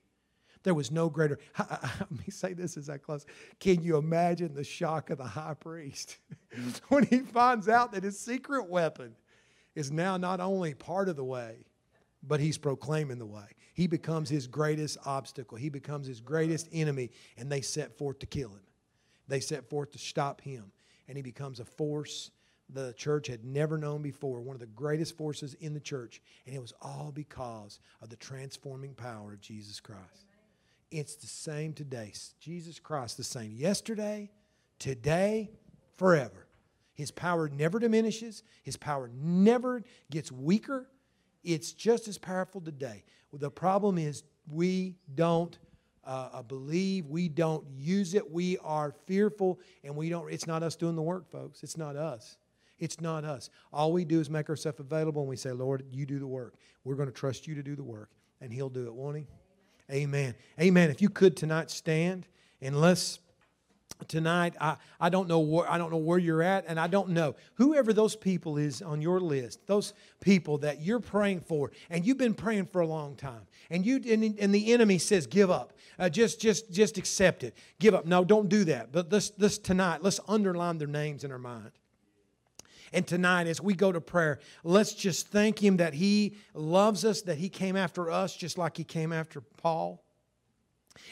There 0.64 0.74
was 0.74 0.90
no 0.90 1.08
greater. 1.08 1.38
Let 1.56 2.10
me 2.10 2.30
say 2.30 2.52
this 2.52 2.76
as 2.76 2.90
I 2.90 2.98
close. 2.98 3.26
Can 3.60 3.84
you 3.84 3.96
imagine 3.96 4.54
the 4.54 4.64
shock 4.64 5.10
of 5.10 5.18
the 5.18 5.24
high 5.24 5.54
priest 5.54 6.18
when 6.88 7.04
he 7.04 7.20
finds 7.20 7.68
out 7.68 7.92
that 7.92 8.02
his 8.02 8.18
secret 8.18 8.68
weapon 8.68 9.14
is 9.76 9.92
now 9.92 10.16
not 10.16 10.40
only 10.40 10.74
part 10.74 11.08
of 11.08 11.14
the 11.14 11.22
way, 11.22 11.58
but 12.26 12.40
he's 12.40 12.58
proclaiming 12.58 13.18
the 13.18 13.26
way. 13.26 13.46
He 13.74 13.86
becomes 13.86 14.28
his 14.28 14.46
greatest 14.46 14.98
obstacle. 15.04 15.58
He 15.58 15.68
becomes 15.68 16.06
his 16.06 16.20
greatest 16.20 16.68
enemy, 16.72 17.10
and 17.36 17.50
they 17.50 17.60
set 17.60 17.96
forth 17.98 18.18
to 18.20 18.26
kill 18.26 18.50
him. 18.50 18.62
They 19.28 19.40
set 19.40 19.68
forth 19.68 19.92
to 19.92 19.98
stop 19.98 20.40
him, 20.40 20.72
and 21.08 21.16
he 21.16 21.22
becomes 21.22 21.60
a 21.60 21.64
force 21.64 22.30
the 22.68 22.92
church 22.94 23.28
had 23.28 23.44
never 23.44 23.78
known 23.78 24.02
before, 24.02 24.40
one 24.40 24.56
of 24.56 24.60
the 24.60 24.66
greatest 24.66 25.16
forces 25.16 25.54
in 25.54 25.72
the 25.72 25.80
church. 25.80 26.20
And 26.46 26.54
it 26.54 26.60
was 26.60 26.72
all 26.82 27.12
because 27.14 27.78
of 28.00 28.10
the 28.10 28.16
transforming 28.16 28.94
power 28.94 29.32
of 29.32 29.40
Jesus 29.40 29.80
Christ. 29.80 30.26
It's 30.90 31.16
the 31.16 31.26
same 31.26 31.72
today. 31.72 32.12
Jesus 32.40 32.78
Christ, 32.78 33.16
the 33.16 33.24
same 33.24 33.52
yesterday, 33.52 34.30
today, 34.78 35.50
forever. 35.96 36.46
His 36.94 37.10
power 37.10 37.48
never 37.48 37.78
diminishes, 37.78 38.42
His 38.62 38.76
power 38.76 39.10
never 39.14 39.82
gets 40.10 40.32
weaker. 40.32 40.88
It's 41.46 41.72
just 41.72 42.08
as 42.08 42.18
powerful 42.18 42.60
today. 42.60 43.04
The 43.32 43.50
problem 43.50 43.98
is 43.98 44.24
we 44.48 44.96
don't 45.14 45.56
uh, 46.04 46.28
uh 46.32 46.42
believe, 46.42 47.06
we 47.06 47.28
don't 47.28 47.64
use 47.76 48.14
it, 48.14 48.30
we 48.30 48.58
are 48.58 48.94
fearful, 49.06 49.60
and 49.84 49.94
we 49.94 50.08
don't. 50.08 50.32
It's 50.32 50.46
not 50.46 50.62
us 50.62 50.76
doing 50.76 50.96
the 50.96 51.02
work, 51.02 51.30
folks. 51.30 51.62
It's 51.62 51.76
not 51.76 51.96
us. 51.96 52.36
It's 52.78 53.00
not 53.00 53.24
us. 53.24 53.48
All 53.72 53.92
we 53.92 54.04
do 54.04 54.20
is 54.20 54.28
make 54.28 54.48
ourselves 54.48 54.80
available 54.80 55.22
and 55.22 55.28
we 55.28 55.36
say, 55.36 55.52
Lord, 55.52 55.84
you 55.90 56.04
do 56.04 56.18
the 56.18 56.26
work. 56.26 56.54
We're 56.84 56.94
going 56.94 57.08
to 57.08 57.14
trust 57.14 57.46
you 57.46 57.54
to 57.54 57.62
do 57.62 57.74
the 57.74 57.82
work. 57.82 58.10
And 58.40 58.52
He'll 58.52 58.68
do 58.68 58.86
it, 58.86 58.94
won't 58.94 59.16
He? 59.16 59.26
Amen. 59.90 60.34
Amen. 60.60 60.90
If 60.90 61.00
you 61.00 61.08
could 61.08 61.36
tonight 61.36 61.70
stand 61.70 62.26
and 62.60 62.78
let's 62.80 63.18
tonight 64.08 64.54
I, 64.60 64.76
I 65.00 65.08
don't 65.08 65.28
know 65.28 65.40
where 65.40 65.70
I 65.70 65.78
don't 65.78 65.90
know 65.90 65.96
where 65.96 66.18
you're 66.18 66.42
at 66.42 66.64
and 66.68 66.78
I 66.78 66.86
don't 66.86 67.10
know. 67.10 67.34
Whoever 67.54 67.92
those 67.92 68.16
people 68.16 68.58
is 68.58 68.82
on 68.82 69.00
your 69.00 69.20
list 69.20 69.66
those 69.66 69.94
people 70.20 70.58
that 70.58 70.80
you're 70.80 71.00
praying 71.00 71.40
for 71.40 71.70
and 71.90 72.06
you've 72.06 72.18
been 72.18 72.34
praying 72.34 72.66
for 72.66 72.80
a 72.80 72.86
long 72.86 73.16
time 73.16 73.42
and 73.70 73.84
you 73.84 73.96
and, 74.08 74.38
and 74.38 74.54
the 74.54 74.72
enemy 74.72 74.98
says 74.98 75.26
give 75.26 75.50
up. 75.50 75.72
Uh, 75.98 76.08
just 76.08 76.40
just 76.40 76.70
just 76.70 76.98
accept 76.98 77.42
it. 77.42 77.56
Give 77.78 77.94
up. 77.94 78.06
No 78.06 78.24
don't 78.24 78.48
do 78.48 78.64
that. 78.64 78.92
But 78.92 79.10
this 79.10 79.30
this 79.30 79.58
tonight 79.58 80.02
let's 80.02 80.20
underline 80.28 80.78
their 80.78 80.88
names 80.88 81.24
in 81.24 81.32
our 81.32 81.38
mind. 81.38 81.72
And 82.92 83.06
tonight, 83.06 83.46
as 83.46 83.60
we 83.60 83.74
go 83.74 83.90
to 83.92 84.00
prayer, 84.00 84.38
let's 84.62 84.94
just 84.94 85.28
thank 85.28 85.62
Him 85.62 85.78
that 85.78 85.94
He 85.94 86.36
loves 86.54 87.04
us, 87.04 87.22
that 87.22 87.38
He 87.38 87.48
came 87.48 87.76
after 87.76 88.10
us 88.10 88.36
just 88.36 88.58
like 88.58 88.76
He 88.76 88.84
came 88.84 89.12
after 89.12 89.40
Paul, 89.40 90.02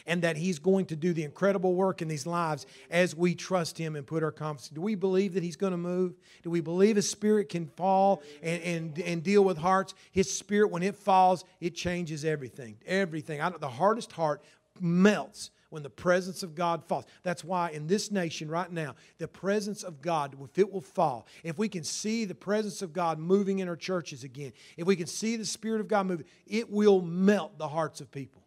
and 0.07 0.23
that 0.23 0.37
He's 0.37 0.59
going 0.59 0.87
to 0.87 0.97
do 0.97 1.13
the 1.13 1.25
incredible 1.25 1.75
work 1.75 2.03
in 2.03 2.09
these 2.09 2.27
lives 2.27 2.67
as 2.91 3.15
we 3.15 3.35
trust 3.35 3.79
Him 3.79 3.97
and 3.97 4.07
put 4.07 4.23
our 4.23 4.33
confidence. 4.33 4.69
Do 4.69 4.81
we 4.81 4.95
believe 4.95 5.35
that 5.35 5.43
He's 5.43 5.57
going 5.57 5.73
to 5.73 5.77
move? 5.77 6.15
Do 6.43 6.51
we 6.51 6.61
believe 6.61 6.97
His 6.97 7.09
Spirit 7.09 7.49
can 7.49 7.67
fall 7.67 8.23
and, 8.43 8.63
and, 8.63 8.99
and 9.01 9.23
deal 9.23 9.45
with 9.45 9.59
hearts? 9.59 9.95
His 10.13 10.33
Spirit, 10.33 10.71
when 10.71 10.83
it 10.83 10.97
falls, 10.97 11.45
it 11.61 11.75
changes 11.75 12.25
everything. 12.25 12.77
Everything. 12.87 13.41
The 13.61 13.69
hardest 13.69 14.13
heart 14.13 14.43
melts 14.81 15.51
when 15.75 15.83
the 15.83 15.91
presence 15.91 16.45
of 16.45 16.55
God 16.55 16.85
falls. 16.85 17.05
That's 17.25 17.43
why 17.43 17.71
in 17.71 17.89
this 17.89 18.13
nation 18.13 18.49
right 18.49 18.71
now, 18.71 18.95
the 19.19 19.27
presence 19.27 19.83
of 19.83 20.01
God, 20.01 20.37
if 20.41 20.57
it 20.57 20.73
will 20.73 20.81
fall, 20.81 21.27
if 21.43 21.59
we 21.59 21.69
can 21.69 21.83
see 21.83 22.25
the 22.25 22.35
presence 22.35 22.81
of 22.81 22.93
God 22.93 23.19
moving 23.19 23.59
in 23.59 23.69
our 23.69 23.75
churches 23.75 24.23
again, 24.23 24.53
if 24.77 24.87
we 24.87 24.95
can 24.95 25.09
see 25.09 25.35
the 25.35 25.45
Spirit 25.45 25.81
of 25.81 25.89
God 25.89 26.07
moving, 26.07 26.27
it 26.47 26.71
will 26.71 27.01
melt 27.01 27.59
the 27.59 27.67
hearts 27.67 28.01
of 28.01 28.09
people. 28.13 28.44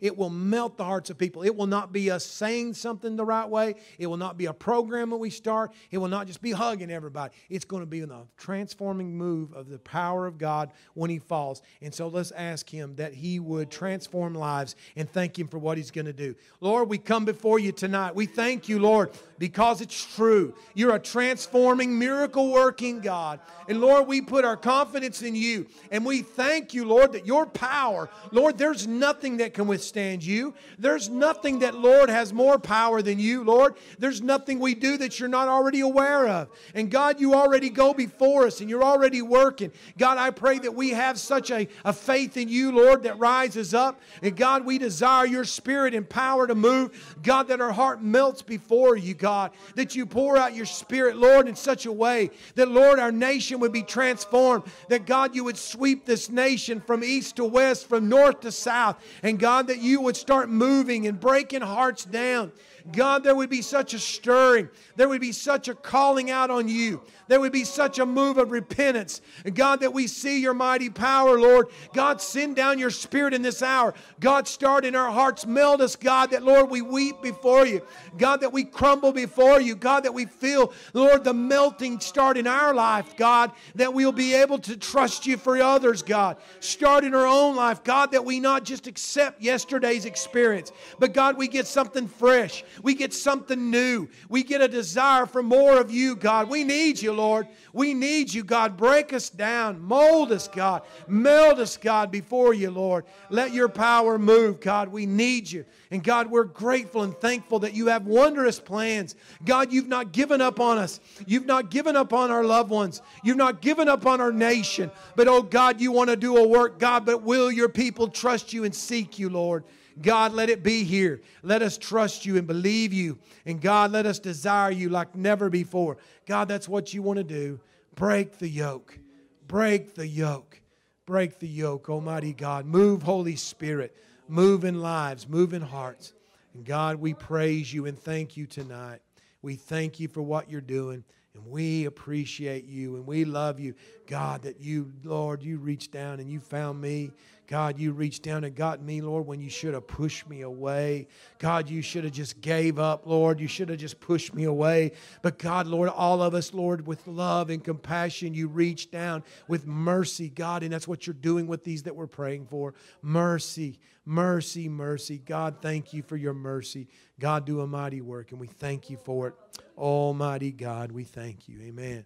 It 0.00 0.16
will 0.16 0.30
melt 0.30 0.76
the 0.76 0.84
hearts 0.84 1.10
of 1.10 1.18
people. 1.18 1.42
It 1.42 1.54
will 1.54 1.66
not 1.66 1.92
be 1.92 2.10
us 2.10 2.24
saying 2.24 2.74
something 2.74 3.16
the 3.16 3.24
right 3.24 3.48
way. 3.48 3.74
It 3.98 4.06
will 4.06 4.16
not 4.16 4.38
be 4.38 4.46
a 4.46 4.52
program 4.52 5.10
that 5.10 5.16
we 5.16 5.30
start. 5.30 5.72
It 5.90 5.98
will 5.98 6.08
not 6.08 6.26
just 6.26 6.42
be 6.42 6.52
hugging 6.52 6.90
everybody. 6.90 7.34
It's 7.48 7.64
going 7.64 7.82
to 7.82 7.86
be 7.86 8.00
the 8.00 8.26
transforming 8.36 9.16
move 9.16 9.52
of 9.52 9.68
the 9.68 9.78
power 9.78 10.26
of 10.26 10.38
God 10.38 10.72
when 10.94 11.10
He 11.10 11.18
falls. 11.18 11.62
And 11.82 11.92
so 11.94 12.08
let's 12.08 12.30
ask 12.32 12.68
Him 12.68 12.96
that 12.96 13.14
He 13.14 13.38
would 13.38 13.70
transform 13.70 14.34
lives 14.34 14.76
and 14.96 15.10
thank 15.10 15.38
Him 15.38 15.48
for 15.48 15.58
what 15.58 15.76
He's 15.76 15.90
going 15.90 16.06
to 16.06 16.12
do. 16.12 16.34
Lord, 16.60 16.88
we 16.88 16.98
come 16.98 17.24
before 17.24 17.58
you 17.58 17.72
tonight. 17.72 18.14
We 18.14 18.26
thank 18.26 18.68
you, 18.68 18.78
Lord, 18.78 19.10
because 19.40 19.80
it's 19.80 20.14
true. 20.14 20.54
You're 20.74 20.94
a 20.94 21.00
transforming, 21.00 21.98
miracle 21.98 22.52
working 22.52 23.00
God. 23.00 23.40
And 23.68 23.80
Lord, 23.80 24.06
we 24.06 24.20
put 24.20 24.44
our 24.44 24.56
confidence 24.56 25.22
in 25.22 25.34
you. 25.34 25.66
And 25.90 26.04
we 26.04 26.20
thank 26.20 26.74
you, 26.74 26.84
Lord, 26.84 27.12
that 27.12 27.26
your 27.26 27.46
power, 27.46 28.10
Lord, 28.32 28.58
there's 28.58 28.86
nothing 28.86 29.38
that 29.38 29.54
can 29.54 29.66
withstand 29.66 30.22
you. 30.22 30.52
There's 30.78 31.08
nothing 31.08 31.60
that, 31.60 31.74
Lord, 31.74 32.10
has 32.10 32.34
more 32.34 32.58
power 32.58 33.00
than 33.00 33.18
you, 33.18 33.42
Lord. 33.42 33.76
There's 33.98 34.20
nothing 34.20 34.58
we 34.58 34.74
do 34.74 34.98
that 34.98 35.18
you're 35.18 35.28
not 35.28 35.48
already 35.48 35.80
aware 35.80 36.28
of. 36.28 36.50
And 36.74 36.90
God, 36.90 37.18
you 37.18 37.32
already 37.32 37.70
go 37.70 37.94
before 37.94 38.46
us 38.46 38.60
and 38.60 38.68
you're 38.68 38.84
already 38.84 39.22
working. 39.22 39.72
God, 39.96 40.18
I 40.18 40.30
pray 40.30 40.58
that 40.58 40.74
we 40.74 40.90
have 40.90 41.18
such 41.18 41.50
a, 41.50 41.66
a 41.86 41.94
faith 41.94 42.36
in 42.36 42.50
you, 42.50 42.72
Lord, 42.72 43.04
that 43.04 43.18
rises 43.18 43.72
up. 43.72 44.02
And 44.20 44.36
God, 44.36 44.66
we 44.66 44.76
desire 44.76 45.24
your 45.24 45.44
spirit 45.44 45.94
and 45.94 46.06
power 46.06 46.46
to 46.46 46.54
move. 46.54 47.16
God, 47.22 47.48
that 47.48 47.62
our 47.62 47.72
heart 47.72 48.02
melts 48.02 48.42
before 48.42 48.96
you, 48.96 49.14
God. 49.14 49.29
That 49.74 49.94
you 49.94 50.06
pour 50.06 50.36
out 50.36 50.54
your 50.54 50.66
spirit, 50.66 51.16
Lord, 51.16 51.48
in 51.48 51.56
such 51.56 51.86
a 51.86 51.92
way 51.92 52.30
that, 52.54 52.68
Lord, 52.68 52.98
our 52.98 53.12
nation 53.12 53.60
would 53.60 53.72
be 53.72 53.82
transformed. 53.82 54.64
That, 54.88 55.06
God, 55.06 55.34
you 55.34 55.44
would 55.44 55.56
sweep 55.56 56.04
this 56.04 56.28
nation 56.28 56.80
from 56.80 57.04
east 57.04 57.36
to 57.36 57.44
west, 57.44 57.88
from 57.88 58.08
north 58.08 58.40
to 58.40 58.52
south. 58.52 58.96
And, 59.22 59.38
God, 59.38 59.68
that 59.68 59.80
you 59.80 60.00
would 60.00 60.16
start 60.16 60.48
moving 60.48 61.06
and 61.06 61.18
breaking 61.18 61.62
hearts 61.62 62.04
down. 62.04 62.52
God, 62.92 63.22
there 63.24 63.34
would 63.34 63.50
be 63.50 63.62
such 63.62 63.94
a 63.94 63.98
stirring. 63.98 64.68
There 64.96 65.08
would 65.08 65.20
be 65.20 65.32
such 65.32 65.68
a 65.68 65.74
calling 65.74 66.30
out 66.30 66.50
on 66.50 66.68
you. 66.68 67.02
There 67.28 67.40
would 67.40 67.52
be 67.52 67.64
such 67.64 67.98
a 67.98 68.06
move 68.06 68.38
of 68.38 68.50
repentance. 68.50 69.20
God, 69.54 69.80
that 69.80 69.92
we 69.92 70.06
see 70.06 70.40
your 70.40 70.54
mighty 70.54 70.90
power, 70.90 71.38
Lord. 71.38 71.68
God, 71.94 72.20
send 72.20 72.56
down 72.56 72.78
your 72.78 72.90
spirit 72.90 73.34
in 73.34 73.42
this 73.42 73.62
hour. 73.62 73.94
God, 74.18 74.48
start 74.48 74.84
in 74.84 74.96
our 74.96 75.10
hearts. 75.10 75.46
Meld 75.46 75.80
us, 75.80 75.94
God, 75.94 76.32
that, 76.32 76.42
Lord, 76.42 76.70
we 76.70 76.82
weep 76.82 77.22
before 77.22 77.66
you. 77.66 77.82
God, 78.18 78.40
that 78.40 78.52
we 78.52 78.64
crumble 78.64 79.12
before 79.12 79.60
you. 79.60 79.76
God, 79.76 80.04
that 80.04 80.14
we 80.14 80.26
feel, 80.26 80.72
Lord, 80.92 81.22
the 81.22 81.34
melting 81.34 82.00
start 82.00 82.36
in 82.36 82.46
our 82.46 82.74
life, 82.74 83.16
God, 83.16 83.52
that 83.76 83.94
we'll 83.94 84.12
be 84.12 84.34
able 84.34 84.58
to 84.58 84.76
trust 84.76 85.26
you 85.26 85.36
for 85.36 85.56
others, 85.62 86.02
God. 86.02 86.36
Start 86.58 87.04
in 87.04 87.14
our 87.14 87.26
own 87.26 87.54
life, 87.54 87.84
God, 87.84 88.12
that 88.12 88.24
we 88.24 88.40
not 88.40 88.64
just 88.64 88.86
accept 88.86 89.40
yesterday's 89.40 90.04
experience, 90.04 90.72
but 90.98 91.12
God, 91.12 91.36
we 91.36 91.48
get 91.48 91.66
something 91.66 92.08
fresh. 92.08 92.64
We 92.82 92.94
get 92.94 93.12
something 93.12 93.70
new. 93.70 94.08
We 94.28 94.42
get 94.42 94.60
a 94.60 94.68
desire 94.68 95.26
for 95.26 95.42
more 95.42 95.80
of 95.80 95.90
you, 95.90 96.16
God. 96.16 96.48
We 96.48 96.64
need 96.64 97.00
you, 97.00 97.12
Lord. 97.12 97.48
We 97.72 97.94
need 97.94 98.32
you, 98.32 98.44
God. 98.44 98.76
Break 98.76 99.12
us 99.12 99.30
down. 99.30 99.80
Mold 99.80 100.32
us, 100.32 100.48
God. 100.48 100.82
Meld 101.06 101.60
us, 101.60 101.76
God, 101.76 102.10
before 102.10 102.54
you, 102.54 102.70
Lord. 102.70 103.04
Let 103.28 103.52
your 103.52 103.68
power 103.68 104.18
move, 104.18 104.60
God. 104.60 104.88
We 104.88 105.06
need 105.06 105.50
you. 105.50 105.64
And 105.90 106.02
God, 106.02 106.30
we're 106.30 106.44
grateful 106.44 107.02
and 107.02 107.16
thankful 107.16 107.60
that 107.60 107.74
you 107.74 107.88
have 107.88 108.06
wondrous 108.06 108.60
plans. 108.60 109.14
God, 109.44 109.72
you've 109.72 109.88
not 109.88 110.12
given 110.12 110.40
up 110.40 110.60
on 110.60 110.78
us. 110.78 111.00
You've 111.26 111.46
not 111.46 111.70
given 111.70 111.96
up 111.96 112.12
on 112.12 112.30
our 112.30 112.44
loved 112.44 112.70
ones. 112.70 113.02
You've 113.24 113.36
not 113.36 113.60
given 113.60 113.88
up 113.88 114.06
on 114.06 114.20
our 114.20 114.32
nation. 114.32 114.90
But, 115.16 115.28
oh 115.28 115.42
God, 115.42 115.80
you 115.80 115.92
want 115.92 116.10
to 116.10 116.16
do 116.16 116.36
a 116.36 116.46
work, 116.46 116.78
God. 116.78 117.04
But 117.04 117.22
will 117.22 117.50
your 117.50 117.68
people 117.68 118.08
trust 118.08 118.52
you 118.52 118.64
and 118.64 118.74
seek 118.74 119.18
you, 119.18 119.28
Lord? 119.28 119.64
God, 120.02 120.32
let 120.32 120.50
it 120.50 120.62
be 120.62 120.84
here. 120.84 121.20
Let 121.42 121.62
us 121.62 121.76
trust 121.76 122.24
you 122.24 122.36
and 122.36 122.46
believe 122.46 122.92
you. 122.92 123.18
And 123.44 123.60
God, 123.60 123.90
let 123.90 124.06
us 124.06 124.18
desire 124.18 124.70
you 124.70 124.88
like 124.88 125.14
never 125.14 125.50
before. 125.50 125.98
God, 126.26 126.48
that's 126.48 126.68
what 126.68 126.94
you 126.94 127.02
want 127.02 127.18
to 127.18 127.24
do. 127.24 127.60
Break 127.94 128.38
the 128.38 128.48
yoke. 128.48 128.98
Break 129.46 129.94
the 129.94 130.06
yoke. 130.06 130.60
Break 131.06 131.38
the 131.38 131.48
yoke, 131.48 131.90
Almighty 131.90 132.32
God. 132.32 132.66
Move, 132.66 133.02
Holy 133.02 133.36
Spirit. 133.36 133.96
Move 134.28 134.64
in 134.64 134.80
lives, 134.80 135.28
move 135.28 135.52
in 135.52 135.62
hearts. 135.62 136.12
And 136.54 136.64
God, 136.64 136.96
we 136.96 137.14
praise 137.14 137.72
you 137.72 137.86
and 137.86 137.98
thank 137.98 138.36
you 138.36 138.46
tonight. 138.46 139.00
We 139.42 139.56
thank 139.56 139.98
you 139.98 140.06
for 140.06 140.22
what 140.22 140.48
you're 140.48 140.60
doing. 140.60 141.04
And 141.34 141.46
we 141.46 141.86
appreciate 141.86 142.64
you 142.64 142.96
and 142.96 143.06
we 143.06 143.24
love 143.24 143.58
you. 143.60 143.74
God, 144.06 144.42
that 144.42 144.60
you, 144.60 144.92
Lord, 145.04 145.42
you 145.42 145.58
reached 145.58 145.92
down 145.92 146.20
and 146.20 146.30
you 146.30 146.40
found 146.40 146.80
me. 146.80 147.10
God, 147.50 147.80
you 147.80 147.90
reached 147.90 148.22
down 148.22 148.44
and 148.44 148.54
got 148.54 148.80
me, 148.80 149.00
Lord, 149.00 149.26
when 149.26 149.40
you 149.40 149.50
should 149.50 149.74
have 149.74 149.88
pushed 149.88 150.28
me 150.28 150.42
away. 150.42 151.08
God, 151.40 151.68
you 151.68 151.82
should 151.82 152.04
have 152.04 152.12
just 152.12 152.40
gave 152.40 152.78
up, 152.78 153.08
Lord. 153.08 153.40
You 153.40 153.48
should 153.48 153.70
have 153.70 153.78
just 153.78 153.98
pushed 153.98 154.32
me 154.32 154.44
away. 154.44 154.92
But 155.20 155.36
God, 155.36 155.66
Lord, 155.66 155.88
all 155.88 156.22
of 156.22 156.32
us, 156.32 156.54
Lord, 156.54 156.86
with 156.86 157.04
love 157.08 157.50
and 157.50 157.64
compassion, 157.64 158.34
you 158.34 158.46
reached 158.46 158.92
down 158.92 159.24
with 159.48 159.66
mercy, 159.66 160.28
God. 160.28 160.62
And 160.62 160.72
that's 160.72 160.86
what 160.86 161.08
you're 161.08 161.14
doing 161.14 161.48
with 161.48 161.64
these 161.64 161.82
that 161.82 161.96
we're 161.96 162.06
praying 162.06 162.46
for. 162.46 162.72
Mercy, 163.02 163.80
mercy, 164.04 164.68
mercy. 164.68 165.18
God, 165.18 165.56
thank 165.60 165.92
you 165.92 166.02
for 166.04 166.16
your 166.16 166.34
mercy. 166.34 166.86
God, 167.18 167.46
do 167.46 167.62
a 167.62 167.66
mighty 167.66 168.00
work, 168.00 168.30
and 168.30 168.40
we 168.40 168.46
thank 168.46 168.90
you 168.90 168.96
for 168.96 169.26
it. 169.26 169.34
Almighty 169.76 170.52
God, 170.52 170.92
we 170.92 171.02
thank 171.02 171.48
you. 171.48 171.60
Amen. 171.62 172.04